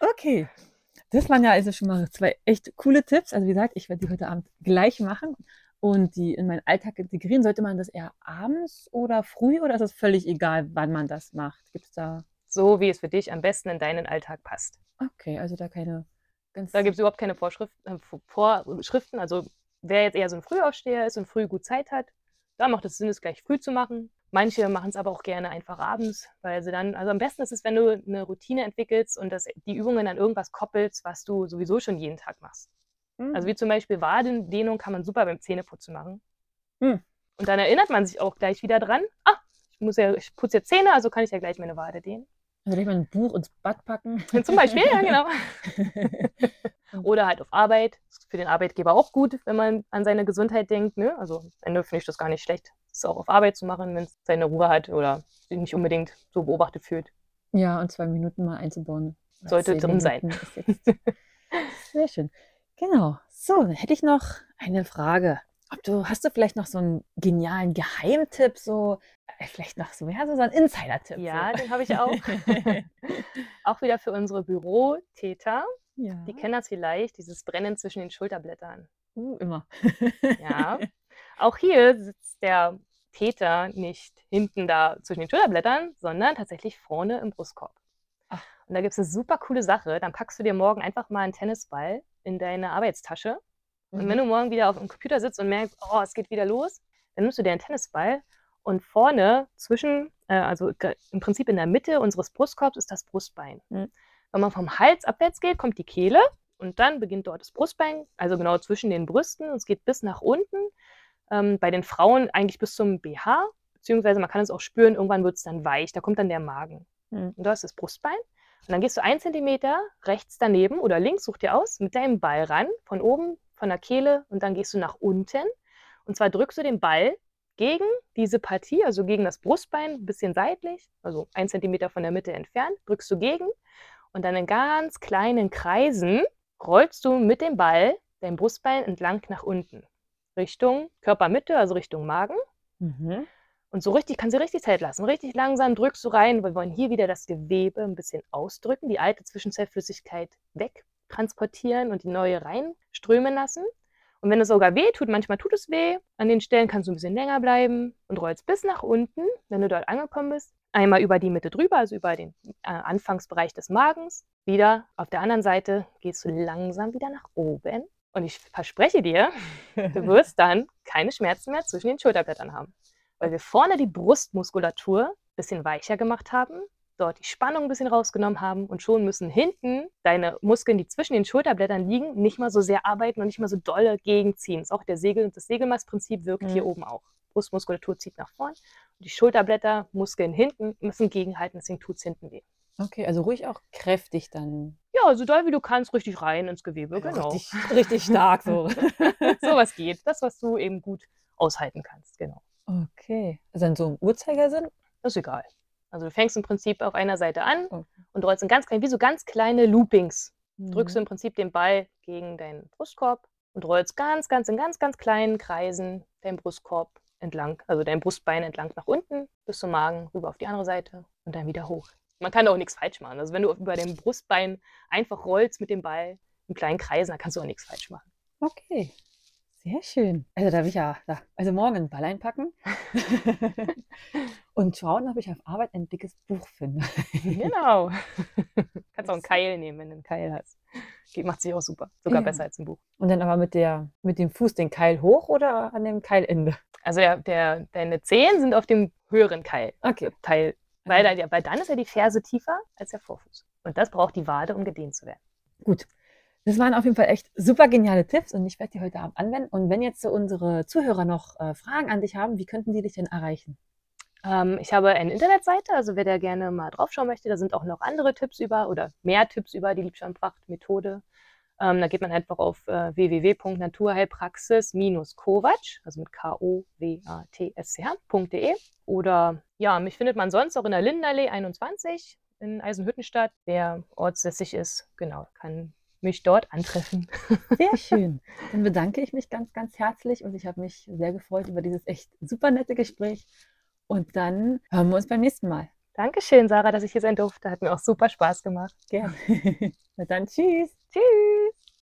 Okay. 0.00 0.50
Das 1.08 1.30
waren 1.30 1.42
ja 1.42 1.52
also 1.52 1.72
schon 1.72 1.88
mal 1.88 2.10
zwei 2.10 2.36
echt 2.44 2.76
coole 2.76 3.02
Tipps. 3.02 3.32
Also 3.32 3.46
wie 3.46 3.54
gesagt, 3.54 3.72
ich 3.74 3.88
werde 3.88 4.04
die 4.04 4.12
heute 4.12 4.28
Abend 4.28 4.46
gleich 4.60 5.00
machen 5.00 5.34
und 5.80 6.14
die 6.16 6.34
in 6.34 6.46
meinen 6.46 6.60
Alltag 6.66 6.98
integrieren. 6.98 7.42
Sollte 7.42 7.62
man 7.62 7.78
das 7.78 7.88
eher 7.88 8.12
abends 8.20 8.90
oder 8.92 9.22
früh 9.22 9.60
oder 9.60 9.76
ist 9.76 9.80
es 9.80 9.94
völlig 9.94 10.28
egal, 10.28 10.68
wann 10.74 10.92
man 10.92 11.08
das 11.08 11.32
macht? 11.32 11.72
Gibt 11.72 11.86
es 11.86 11.92
da... 11.92 12.22
So 12.48 12.80
wie 12.80 12.90
es 12.90 13.00
für 13.00 13.08
dich 13.08 13.32
am 13.32 13.40
besten 13.40 13.70
in 13.70 13.78
deinen 13.78 14.04
Alltag 14.04 14.42
passt. 14.42 14.78
Okay, 14.98 15.38
also 15.38 15.56
da 15.56 15.68
keine 15.68 16.04
ganz... 16.52 16.72
Da 16.72 16.82
gibt 16.82 16.94
es 16.94 16.98
überhaupt 16.98 17.18
keine 17.18 17.34
Vorschrift, 17.34 17.74
äh, 17.84 17.96
Vor- 17.98 18.64
Vorschriften. 18.64 19.18
Also 19.18 19.46
wer 19.82 20.02
jetzt 20.02 20.16
eher 20.16 20.28
so 20.28 20.36
ein 20.36 20.42
Frühaufsteher 20.42 21.06
ist 21.06 21.16
und 21.16 21.26
früh 21.26 21.46
gut 21.48 21.64
Zeit 21.64 21.90
hat, 21.90 22.06
da 22.56 22.68
macht 22.68 22.84
es 22.84 22.98
Sinn, 22.98 23.08
es 23.08 23.20
gleich 23.20 23.42
früh 23.42 23.58
zu 23.58 23.72
machen. 23.72 24.10
Manche 24.32 24.68
machen 24.68 24.90
es 24.90 24.96
aber 24.96 25.10
auch 25.10 25.22
gerne 25.22 25.50
einfach 25.50 25.78
abends, 25.78 26.28
weil 26.42 26.62
sie 26.62 26.70
dann, 26.70 26.94
also 26.94 27.10
am 27.10 27.18
besten 27.18 27.42
ist 27.42 27.50
es, 27.50 27.64
wenn 27.64 27.74
du 27.74 27.90
eine 27.90 28.22
Routine 28.22 28.64
entwickelst 28.64 29.18
und 29.18 29.30
das, 29.30 29.46
die 29.66 29.74
Übungen 29.74 30.06
an 30.06 30.18
irgendwas 30.18 30.52
koppelst, 30.52 31.04
was 31.04 31.24
du 31.24 31.48
sowieso 31.48 31.80
schon 31.80 31.98
jeden 31.98 32.16
Tag 32.16 32.40
machst. 32.40 32.70
Hm. 33.18 33.34
Also 33.34 33.48
wie 33.48 33.56
zum 33.56 33.68
Beispiel 33.68 34.00
Wadendehnung 34.00 34.78
kann 34.78 34.92
man 34.92 35.02
super 35.02 35.24
beim 35.24 35.40
Zähneputzen 35.40 35.94
machen. 35.94 36.20
Hm. 36.80 37.00
Und 37.38 37.48
dann 37.48 37.58
erinnert 37.58 37.90
man 37.90 38.06
sich 38.06 38.20
auch 38.20 38.36
gleich 38.36 38.62
wieder 38.62 38.78
dran, 38.78 39.02
ah, 39.24 39.36
ich, 39.72 39.80
muss 39.80 39.96
ja, 39.96 40.14
ich 40.14 40.36
putze 40.36 40.58
jetzt 40.58 40.68
Zähne, 40.68 40.92
also 40.92 41.10
kann 41.10 41.24
ich 41.24 41.30
ja 41.30 41.38
gleich 41.38 41.58
meine 41.58 41.76
Wade 41.76 42.00
dehnen. 42.00 42.28
Also 42.64 42.76
gleich 42.76 42.86
mal 42.86 42.94
ein 42.94 43.06
Buch 43.08 43.34
ins 43.34 43.48
Bad 43.62 43.84
packen. 43.84 44.24
Zum 44.44 44.56
Beispiel, 44.56 44.82
ja 44.84 45.00
genau. 45.00 45.24
Oder 47.02 47.26
halt 47.26 47.40
auf 47.40 47.48
Arbeit. 47.52 47.98
Ist 48.10 48.26
für 48.30 48.36
den 48.36 48.46
Arbeitgeber 48.48 48.92
auch 48.94 49.12
gut, 49.12 49.38
wenn 49.44 49.56
man 49.56 49.84
an 49.90 50.04
seine 50.04 50.24
Gesundheit 50.24 50.70
denkt. 50.70 50.96
Ne? 50.96 51.16
Also 51.18 51.38
am 51.40 51.52
Ende 51.62 51.84
finde 51.84 51.98
ich 52.00 52.06
das 52.06 52.18
gar 52.18 52.28
nicht 52.28 52.42
schlecht, 52.42 52.70
es 52.92 53.04
auch 53.04 53.16
auf 53.16 53.28
Arbeit 53.28 53.56
zu 53.56 53.64
machen, 53.66 53.94
wenn 53.94 54.04
es 54.04 54.16
seine 54.24 54.44
Ruhe 54.46 54.68
hat 54.68 54.88
oder 54.88 55.22
sich 55.48 55.58
nicht 55.58 55.74
unbedingt 55.74 56.16
so 56.30 56.42
beobachtet 56.42 56.84
fühlt. 56.84 57.12
Ja, 57.52 57.80
und 57.80 57.90
zwei 57.90 58.06
Minuten 58.06 58.44
mal 58.44 58.56
einzubauen. 58.58 59.16
Sollte 59.42 59.76
drin 59.76 60.00
sein. 60.00 60.20
Minuten 60.22 60.46
jetzt- 60.84 61.00
Sehr 61.92 62.08
schön. 62.08 62.30
Genau. 62.76 63.18
So, 63.30 63.62
dann 63.62 63.72
hätte 63.72 63.92
ich 63.92 64.02
noch 64.02 64.22
eine 64.58 64.84
Frage. 64.84 65.40
Ob 65.72 65.82
du, 65.84 66.04
hast 66.08 66.24
du 66.24 66.30
vielleicht 66.30 66.56
noch 66.56 66.66
so 66.66 66.78
einen 66.78 67.04
genialen 67.16 67.74
Geheimtipp, 67.74 68.58
so, 68.58 68.98
äh, 69.38 69.46
vielleicht 69.46 69.78
noch 69.78 69.92
so, 69.92 70.08
ja, 70.08 70.26
so 70.26 70.40
einen 70.40 70.52
Insider-Tipp? 70.52 71.18
Ja, 71.18 71.52
so. 71.52 71.62
den 71.62 71.70
habe 71.70 71.82
ich 71.84 71.96
auch. 71.96 72.10
auch 73.64 73.80
wieder 73.80 73.98
für 73.98 74.12
unsere 74.12 74.42
Bürotäter. 74.42 75.64
ja. 75.96 76.14
Die 76.26 76.34
kennen 76.34 76.52
das 76.52 76.68
vielleicht, 76.68 77.18
dieses 77.18 77.44
Brennen 77.44 77.76
zwischen 77.76 78.00
den 78.00 78.10
Schulterblättern. 78.10 78.88
uh, 79.14 79.36
immer. 79.38 79.66
Ja. 80.40 80.78
Auch 81.38 81.56
hier 81.56 81.96
sitzt 81.96 82.42
der 82.42 82.78
Täter 83.12 83.68
nicht 83.68 84.14
hinten 84.28 84.66
da 84.66 84.96
zwischen 85.02 85.20
den 85.20 85.30
Schulterblättern, 85.30 85.94
sondern 85.98 86.34
tatsächlich 86.34 86.78
vorne 86.78 87.18
im 87.20 87.30
Brustkorb. 87.30 87.74
Ach. 88.28 88.42
Und 88.66 88.74
da 88.74 88.80
gibt 88.80 88.92
es 88.92 88.98
eine 88.98 89.06
super 89.06 89.38
coole 89.38 89.62
Sache. 89.62 90.00
Dann 90.00 90.12
packst 90.12 90.38
du 90.38 90.42
dir 90.42 90.54
morgen 90.54 90.82
einfach 90.82 91.10
mal 91.10 91.20
einen 91.20 91.32
Tennisball 91.32 92.02
in 92.24 92.38
deine 92.38 92.70
Arbeitstasche. 92.70 93.38
Und 93.90 94.04
Mhm. 94.04 94.08
wenn 94.08 94.18
du 94.18 94.24
morgen 94.24 94.50
wieder 94.50 94.70
auf 94.70 94.78
dem 94.78 94.88
Computer 94.88 95.20
sitzt 95.20 95.40
und 95.40 95.48
merkst, 95.48 95.76
oh, 95.90 96.00
es 96.02 96.14
geht 96.14 96.30
wieder 96.30 96.44
los, 96.44 96.80
dann 97.14 97.24
nimmst 97.24 97.38
du 97.38 97.42
dir 97.42 97.50
einen 97.50 97.60
Tennisball 97.60 98.22
und 98.62 98.82
vorne 98.82 99.48
zwischen, 99.56 100.12
äh, 100.28 100.34
also 100.34 100.72
im 101.10 101.20
Prinzip 101.20 101.48
in 101.48 101.56
der 101.56 101.66
Mitte 101.66 102.00
unseres 102.00 102.30
Brustkorbs 102.30 102.76
ist 102.76 102.90
das 102.90 103.04
Brustbein. 103.04 103.60
Mhm. 103.68 103.90
Wenn 104.32 104.40
man 104.40 104.50
vom 104.52 104.78
Hals 104.78 105.04
abwärts 105.04 105.40
geht, 105.40 105.58
kommt 105.58 105.78
die 105.78 105.84
Kehle 105.84 106.20
und 106.58 106.78
dann 106.78 107.00
beginnt 107.00 107.26
dort 107.26 107.40
das 107.40 107.50
Brustbein, 107.50 108.06
also 108.16 108.38
genau 108.38 108.58
zwischen 108.58 108.90
den 108.90 109.06
Brüsten 109.06 109.50
und 109.50 109.56
es 109.56 109.64
geht 109.66 109.84
bis 109.84 110.02
nach 110.02 110.20
unten. 110.20 110.68
Ähm, 111.32 111.58
bei 111.58 111.70
den 111.70 111.82
Frauen 111.82 112.28
eigentlich 112.30 112.58
bis 112.58 112.74
zum 112.74 113.00
BH, 113.00 113.48
beziehungsweise 113.74 114.20
man 114.20 114.28
kann 114.28 114.40
es 114.42 114.50
auch 114.50 114.60
spüren, 114.60 114.94
irgendwann 114.94 115.24
wird 115.24 115.36
es 115.36 115.42
dann 115.42 115.64
weich, 115.64 115.92
da 115.92 116.00
kommt 116.00 116.18
dann 116.18 116.28
der 116.28 116.40
Magen. 116.40 116.86
Mhm. 117.10 117.34
Und 117.36 117.44
da 117.44 117.52
ist 117.52 117.64
das 117.64 117.72
Brustbein. 117.72 118.18
Und 118.66 118.72
dann 118.72 118.80
gehst 118.80 118.96
du 118.96 119.02
einen 119.02 119.20
Zentimeter 119.20 119.80
rechts 120.04 120.38
daneben 120.38 120.78
oder 120.80 121.00
links, 121.00 121.24
such 121.24 121.38
dir 121.38 121.56
aus, 121.56 121.80
mit 121.80 121.94
deinem 121.94 122.20
Ball 122.20 122.44
ran, 122.44 122.68
von 122.84 123.00
oben, 123.00 123.38
von 123.60 123.68
der 123.68 123.78
Kehle 123.78 124.24
und 124.28 124.42
dann 124.42 124.54
gehst 124.54 124.74
du 124.74 124.78
nach 124.78 124.96
unten. 124.96 125.44
Und 126.04 126.16
zwar 126.16 126.30
drückst 126.30 126.58
du 126.58 126.62
den 126.64 126.80
Ball 126.80 127.16
gegen 127.56 127.84
diese 128.16 128.40
Partie, 128.40 128.84
also 128.84 129.04
gegen 129.04 129.22
das 129.22 129.38
Brustbein, 129.38 129.92
ein 129.92 130.06
bisschen 130.06 130.34
seitlich, 130.34 130.90
also 131.02 131.28
ein 131.34 131.48
Zentimeter 131.48 131.90
von 131.90 132.02
der 132.02 132.10
Mitte 132.10 132.32
entfernt, 132.32 132.76
drückst 132.86 133.10
du 133.10 133.18
gegen 133.18 133.48
und 134.12 134.24
dann 134.24 134.34
in 134.34 134.46
ganz 134.46 134.98
kleinen 134.98 135.50
Kreisen 135.50 136.22
rollst 136.60 137.04
du 137.04 137.18
mit 137.18 137.40
dem 137.40 137.56
Ball 137.56 137.96
dein 138.20 138.36
Brustbein 138.36 138.84
entlang 138.84 139.22
nach 139.28 139.42
unten. 139.42 139.84
Richtung 140.36 140.90
Körpermitte, 141.02 141.56
also 141.56 141.74
Richtung 141.74 142.06
Magen. 142.06 142.36
Mhm. 142.78 143.26
Und 143.70 143.82
so 143.82 143.92
richtig, 143.92 144.16
kann 144.16 144.30
sie 144.30 144.38
richtig 144.38 144.62
Zeit 144.62 144.80
lassen. 144.80 145.04
Richtig 145.04 145.34
langsam 145.34 145.74
drückst 145.74 146.02
du 146.04 146.08
rein. 146.08 146.42
Wir 146.42 146.54
wollen 146.54 146.70
hier 146.70 146.90
wieder 146.90 147.06
das 147.06 147.26
Gewebe 147.26 147.82
ein 147.82 147.94
bisschen 147.94 148.22
ausdrücken, 148.30 148.88
die 148.88 148.98
alte 148.98 149.22
Zwischenzellflüssigkeit 149.22 150.30
wegtransportieren 151.10 151.90
und 151.90 152.02
die 152.04 152.08
neue 152.08 152.42
reinströmen 152.42 153.34
lassen. 153.34 153.64
Und 154.22 154.30
wenn 154.30 154.40
es 154.40 154.48
sogar 154.48 154.74
weh 154.74 154.90
tut, 154.92 155.08
manchmal 155.08 155.38
tut 155.38 155.52
es 155.54 155.70
weh, 155.70 155.96
an 156.18 156.28
den 156.28 156.40
Stellen 156.40 156.68
kannst 156.68 156.88
du 156.88 156.92
ein 156.92 156.96
bisschen 156.96 157.14
länger 157.14 157.40
bleiben 157.40 157.94
und 158.06 158.20
rollst 158.20 158.44
bis 158.46 158.64
nach 158.64 158.82
unten, 158.82 159.22
wenn 159.48 159.62
du 159.62 159.68
dort 159.68 159.88
angekommen 159.88 160.30
bist. 160.30 160.54
Einmal 160.72 161.00
über 161.00 161.18
die 161.18 161.30
Mitte 161.30 161.50
drüber, 161.50 161.78
also 161.78 161.96
über 161.96 162.14
den 162.16 162.34
äh, 162.62 162.70
Anfangsbereich 162.70 163.54
des 163.54 163.70
Magens. 163.70 164.24
Wieder 164.44 164.86
auf 164.96 165.08
der 165.08 165.20
anderen 165.20 165.42
Seite 165.42 165.86
gehst 166.00 166.24
du 166.24 166.28
langsam 166.28 166.92
wieder 166.92 167.08
nach 167.08 167.24
oben. 167.34 167.84
Und 168.12 168.24
ich 168.24 168.38
verspreche 168.52 169.02
dir, 169.02 169.30
du 169.74 170.06
wirst 170.06 170.38
dann 170.38 170.66
keine 170.84 171.12
Schmerzen 171.12 171.52
mehr 171.52 171.64
zwischen 171.64 171.88
den 171.88 171.98
Schulterblättern 171.98 172.52
haben. 172.52 172.74
Weil 173.18 173.32
wir 173.32 173.40
vorne 173.40 173.78
die 173.78 173.86
Brustmuskulatur 173.86 175.06
ein 175.06 175.36
bisschen 175.36 175.64
weicher 175.64 175.96
gemacht 175.96 176.30
haben, 176.32 176.60
dort 177.00 177.18
die 177.18 177.24
Spannung 177.24 177.64
ein 177.64 177.68
bisschen 177.68 177.86
rausgenommen 177.86 178.40
haben 178.40 178.66
und 178.66 178.82
schon 178.82 179.04
müssen 179.04 179.30
hinten 179.30 179.88
deine 180.02 180.36
Muskeln, 180.42 180.78
die 180.78 180.86
zwischen 180.86 181.14
den 181.14 181.24
Schulterblättern 181.24 181.88
liegen, 181.88 182.14
nicht 182.14 182.38
mal 182.38 182.50
so 182.50 182.60
sehr 182.60 182.86
arbeiten 182.86 183.20
und 183.20 183.26
nicht 183.26 183.38
mal 183.38 183.48
so 183.48 183.56
dolle 183.56 183.98
gegenziehen. 183.98 184.60
Das 184.60 184.68
ist 184.68 184.72
auch 184.72 184.84
der 184.84 184.96
Segel, 184.96 185.30
das 185.30 185.46
Segelmastprinzip 185.46 186.24
wirkt 186.24 186.44
Mhm. 186.44 186.48
hier 186.48 186.66
oben 186.66 186.84
auch. 186.84 187.02
Brustmuskulatur 187.32 187.96
zieht 187.98 188.18
nach 188.18 188.28
vorn 188.30 188.50
und 188.52 188.58
die 189.04 189.08
Schulterblätter, 189.08 189.88
Muskeln 189.92 190.32
hinten 190.32 190.76
müssen 190.80 191.10
gegenhalten, 191.10 191.58
deswegen 191.58 191.78
tut 191.80 191.96
es 191.96 192.02
hinten 192.02 192.30
weh. 192.30 192.42
Okay, 192.78 193.06
also 193.06 193.22
ruhig 193.22 193.46
auch 193.46 193.60
kräftig 193.72 194.30
dann. 194.30 194.76
Ja, 194.94 195.14
so 195.14 195.24
doll 195.24 195.46
wie 195.46 195.50
du 195.50 195.60
kannst, 195.60 195.92
richtig 195.94 196.20
rein 196.22 196.48
ins 196.48 196.62
Gewebe, 196.64 197.00
genau. 197.00 197.28
Richtig, 197.30 197.70
richtig 197.70 198.04
stark 198.04 198.42
so. 198.42 198.68
so 199.40 199.54
was 199.56 199.74
geht. 199.74 200.00
Das, 200.06 200.22
was 200.22 200.38
du 200.38 200.56
eben 200.56 200.80
gut 200.82 201.04
aushalten 201.36 201.82
kannst, 201.82 202.18
genau. 202.18 202.42
Okay. 202.66 203.40
Also 203.52 203.66
dann 203.66 203.76
so 203.76 203.86
im 203.88 203.96
Uhrzeigersinn? 204.00 204.68
Das 205.02 205.12
ist 205.12 205.16
egal. 205.18 205.44
Also 205.90 206.06
du 206.06 206.10
fängst 206.10 206.36
im 206.36 206.42
Prinzip 206.42 206.82
auf 206.82 206.94
einer 206.94 207.16
Seite 207.16 207.42
an 207.42 207.66
Okay. 207.70 207.84
und 208.12 208.24
rollst 208.24 208.42
in 208.42 208.48
ganz 208.48 208.66
klein, 208.66 208.82
wie 208.82 208.86
so 208.86 208.98
ganz 208.98 209.24
kleine 209.24 209.66
Loopings. 209.66 210.32
Mhm. 210.56 210.72
Drückst 210.72 210.96
du 210.96 211.00
im 211.00 211.04
Prinzip 211.06 211.34
den 211.34 211.50
Ball 211.52 211.86
gegen 212.02 212.38
deinen 212.38 212.68
Brustkorb 212.70 213.26
und 213.54 213.64
rollst 213.64 213.96
ganz, 213.96 214.28
ganz 214.28 214.48
in 214.48 214.56
ganz, 214.56 214.78
ganz 214.78 214.96
kleinen 214.96 215.38
Kreisen 215.38 216.04
deinen 216.22 216.36
Brustkorb 216.36 217.00
entlang, 217.18 217.62
also 217.66 217.82
dein 217.84 218.00
Brustbein 218.00 218.42
entlang 218.42 218.72
nach 218.76 218.86
unten 218.86 219.28
bis 219.44 219.58
zum 219.58 219.70
Magen, 219.70 220.08
rüber 220.14 220.28
auf 220.28 220.38
die 220.38 220.46
andere 220.46 220.64
Seite 220.64 221.04
und 221.24 221.34
dann 221.34 221.46
wieder 221.46 221.68
hoch. 221.68 221.88
Man 222.18 222.30
kann 222.30 222.48
auch 222.48 222.56
nichts 222.56 222.74
falsch 222.74 223.00
machen. 223.00 223.18
Also 223.18 223.32
wenn 223.32 223.42
du 223.42 223.52
über 223.52 223.74
dem 223.74 223.96
Brustbein 223.96 224.60
einfach 224.88 225.24
rollst 225.24 225.60
mit 225.60 225.70
dem 225.70 225.82
Ball 225.82 226.18
in 226.48 226.54
kleinen 226.54 226.78
Kreisen, 226.78 227.10
dann 227.10 227.18
kannst 227.18 227.36
du 227.36 227.40
auch 227.40 227.46
nichts 227.46 227.64
falsch 227.64 227.90
machen. 227.90 228.10
Okay. 228.40 228.90
Sehr 229.62 229.82
schön. 229.82 230.24
Also 230.34 230.50
da 230.50 230.58
habe 230.58 230.68
ich 230.68 230.74
ja, 230.74 230.96
da, 231.06 231.20
also 231.36 231.52
morgen 231.52 231.76
einen 231.76 231.88
Ball 231.90 232.04
einpacken 232.04 232.52
und 234.54 234.76
schauen, 234.76 235.06
ob 235.08 235.18
ich 235.18 235.30
auf 235.30 235.36
Arbeit 235.44 235.74
ein 235.74 235.86
dickes 235.88 236.14
Buch 236.26 236.46
finde. 236.48 236.84
Genau. 237.22 237.90
kannst 238.94 239.10
auch 239.10 239.14
einen 239.14 239.22
Keil 239.22 239.58
nehmen, 239.58 239.78
wenn 239.78 239.88
du 239.88 239.94
einen 239.94 240.02
Keil 240.02 240.32
hast. 240.32 240.58
Geht, 241.12 241.26
macht 241.26 241.42
sich 241.42 241.52
auch 241.52 241.60
super. 241.60 241.90
Sogar 242.04 242.20
Ja. 242.20 242.24
besser 242.24 242.44
als 242.44 242.58
ein 242.58 242.64
Buch. 242.64 242.78
Und 242.98 243.08
dann 243.08 243.20
aber 243.20 243.36
mit 243.36 243.52
der, 243.52 243.90
mit 244.02 244.18
dem 244.18 244.30
Fuß 244.30 244.54
den 244.54 244.70
Keil 244.70 245.02
hoch 245.02 245.28
oder 245.28 245.74
an 245.74 245.84
dem 245.84 246.00
Keilende? 246.00 246.56
Also 246.82 247.00
der, 247.00 247.18
der, 247.18 247.66
deine 247.72 248.00
Zehen 248.00 248.40
sind 248.40 248.54
auf 248.54 248.64
dem 248.66 248.92
höheren 249.10 249.42
Keil. 249.42 249.74
Okay. 249.82 250.10
Teil. 250.22 250.56
Weil, 250.84 251.04
weil 251.30 251.42
dann 251.42 251.58
ist 251.58 251.68
ja 251.68 251.76
die 251.76 251.84
Ferse 251.84 252.22
tiefer 252.22 252.58
als 252.76 252.90
der 252.90 253.00
Vorfuß. 253.00 253.44
Und 253.64 253.76
das 253.76 253.90
braucht 253.90 254.16
die 254.16 254.26
Wade, 254.26 254.56
um 254.56 254.64
gedehnt 254.64 254.94
zu 254.94 255.04
werden. 255.04 255.20
Gut. 255.64 255.86
Das 256.44 256.58
waren 256.58 256.74
auf 256.74 256.84
jeden 256.84 256.96
Fall 256.96 257.08
echt 257.08 257.30
super 257.34 257.68
geniale 257.68 258.06
Tipps 258.06 258.32
und 258.32 258.46
ich 258.46 258.58
werde 258.58 258.72
die 258.72 258.80
heute 258.80 259.00
Abend 259.00 259.18
anwenden. 259.18 259.48
Und 259.50 259.68
wenn 259.68 259.82
jetzt 259.82 260.00
so 260.00 260.08
unsere 260.08 260.64
Zuhörer 260.66 261.04
noch 261.04 261.38
äh, 261.38 261.54
Fragen 261.54 261.90
an 261.90 262.00
dich 262.00 262.16
haben, 262.16 262.38
wie 262.38 262.46
könnten 262.46 262.72
die 262.72 262.80
dich 262.82 262.94
denn 262.94 263.06
erreichen? 263.06 263.58
Ähm, 264.24 264.58
ich 264.60 264.72
habe 264.72 264.88
eine 264.88 265.12
Internetseite, 265.12 265.74
also 265.74 265.96
wer 265.96 266.04
da 266.04 266.16
gerne 266.18 266.50
mal 266.50 266.70
draufschauen 266.70 267.08
möchte, 267.08 267.28
da 267.28 267.36
sind 267.36 267.52
auch 267.54 267.64
noch 267.64 267.82
andere 267.82 268.14
Tipps 268.14 268.40
über 268.40 268.68
oder 268.68 268.90
mehr 269.02 269.28
Tipps 269.28 269.54
über 269.54 269.74
die 269.74 269.82
Liebschirmpracht-Methode. 269.82 271.02
Ähm, 271.60 271.80
da 271.80 271.88
geht 271.88 272.00
man 272.00 272.12
einfach 272.12 272.38
auf 272.38 272.66
äh, 272.66 272.96
www.naturheilpraxis-kovac, 272.96 275.80
also 275.84 276.00
mit 276.00 276.10
K-O-W-A-T-S-C-H.de. 276.12 278.54
Oder 278.86 279.42
ja, 279.58 279.78
mich 279.78 279.98
findet 279.98 280.16
man 280.16 280.30
sonst 280.30 280.56
auch 280.56 280.64
in 280.64 280.70
der 280.70 280.80
Lindenallee 280.80 281.28
21 281.28 282.18
in 282.40 282.62
Eisenhüttenstadt. 282.62 283.30
Wer 283.44 283.82
ortsässig 283.94 284.54
ist, 284.54 284.88
genau, 284.96 285.28
kann 285.34 285.74
mich 286.02 286.22
dort 286.22 286.52
antreffen. 286.52 287.08
Sehr 287.58 287.76
schön. 287.76 288.20
Dann 288.52 288.62
bedanke 288.62 289.00
ich 289.00 289.12
mich 289.12 289.30
ganz, 289.30 289.52
ganz 289.52 289.78
herzlich 289.78 290.24
und 290.24 290.34
ich 290.34 290.46
habe 290.46 290.60
mich 290.60 290.88
sehr 290.92 291.12
gefreut 291.12 291.48
über 291.48 291.62
dieses 291.62 291.86
echt 291.86 292.10
super 292.20 292.50
nette 292.50 292.74
Gespräch. 292.74 293.26
Und 293.86 294.14
dann 294.16 294.60
hören 294.70 294.88
wir 294.88 294.96
uns 294.96 295.08
beim 295.08 295.20
nächsten 295.20 295.48
Mal. 295.48 295.68
Dankeschön, 295.94 296.48
Sarah, 296.48 296.72
dass 296.72 296.84
ich 296.84 296.92
hier 296.92 297.00
sein 297.00 297.16
durfte. 297.16 297.50
Hat 297.50 297.60
mir 297.60 297.72
auch 297.72 297.78
super 297.78 298.08
Spaß 298.08 298.42
gemacht. 298.42 298.74
Gerne. 298.88 299.14
Na 299.96 300.04
dann, 300.04 300.26
tschüss. 300.26 300.76
Tschüss. 300.92 301.69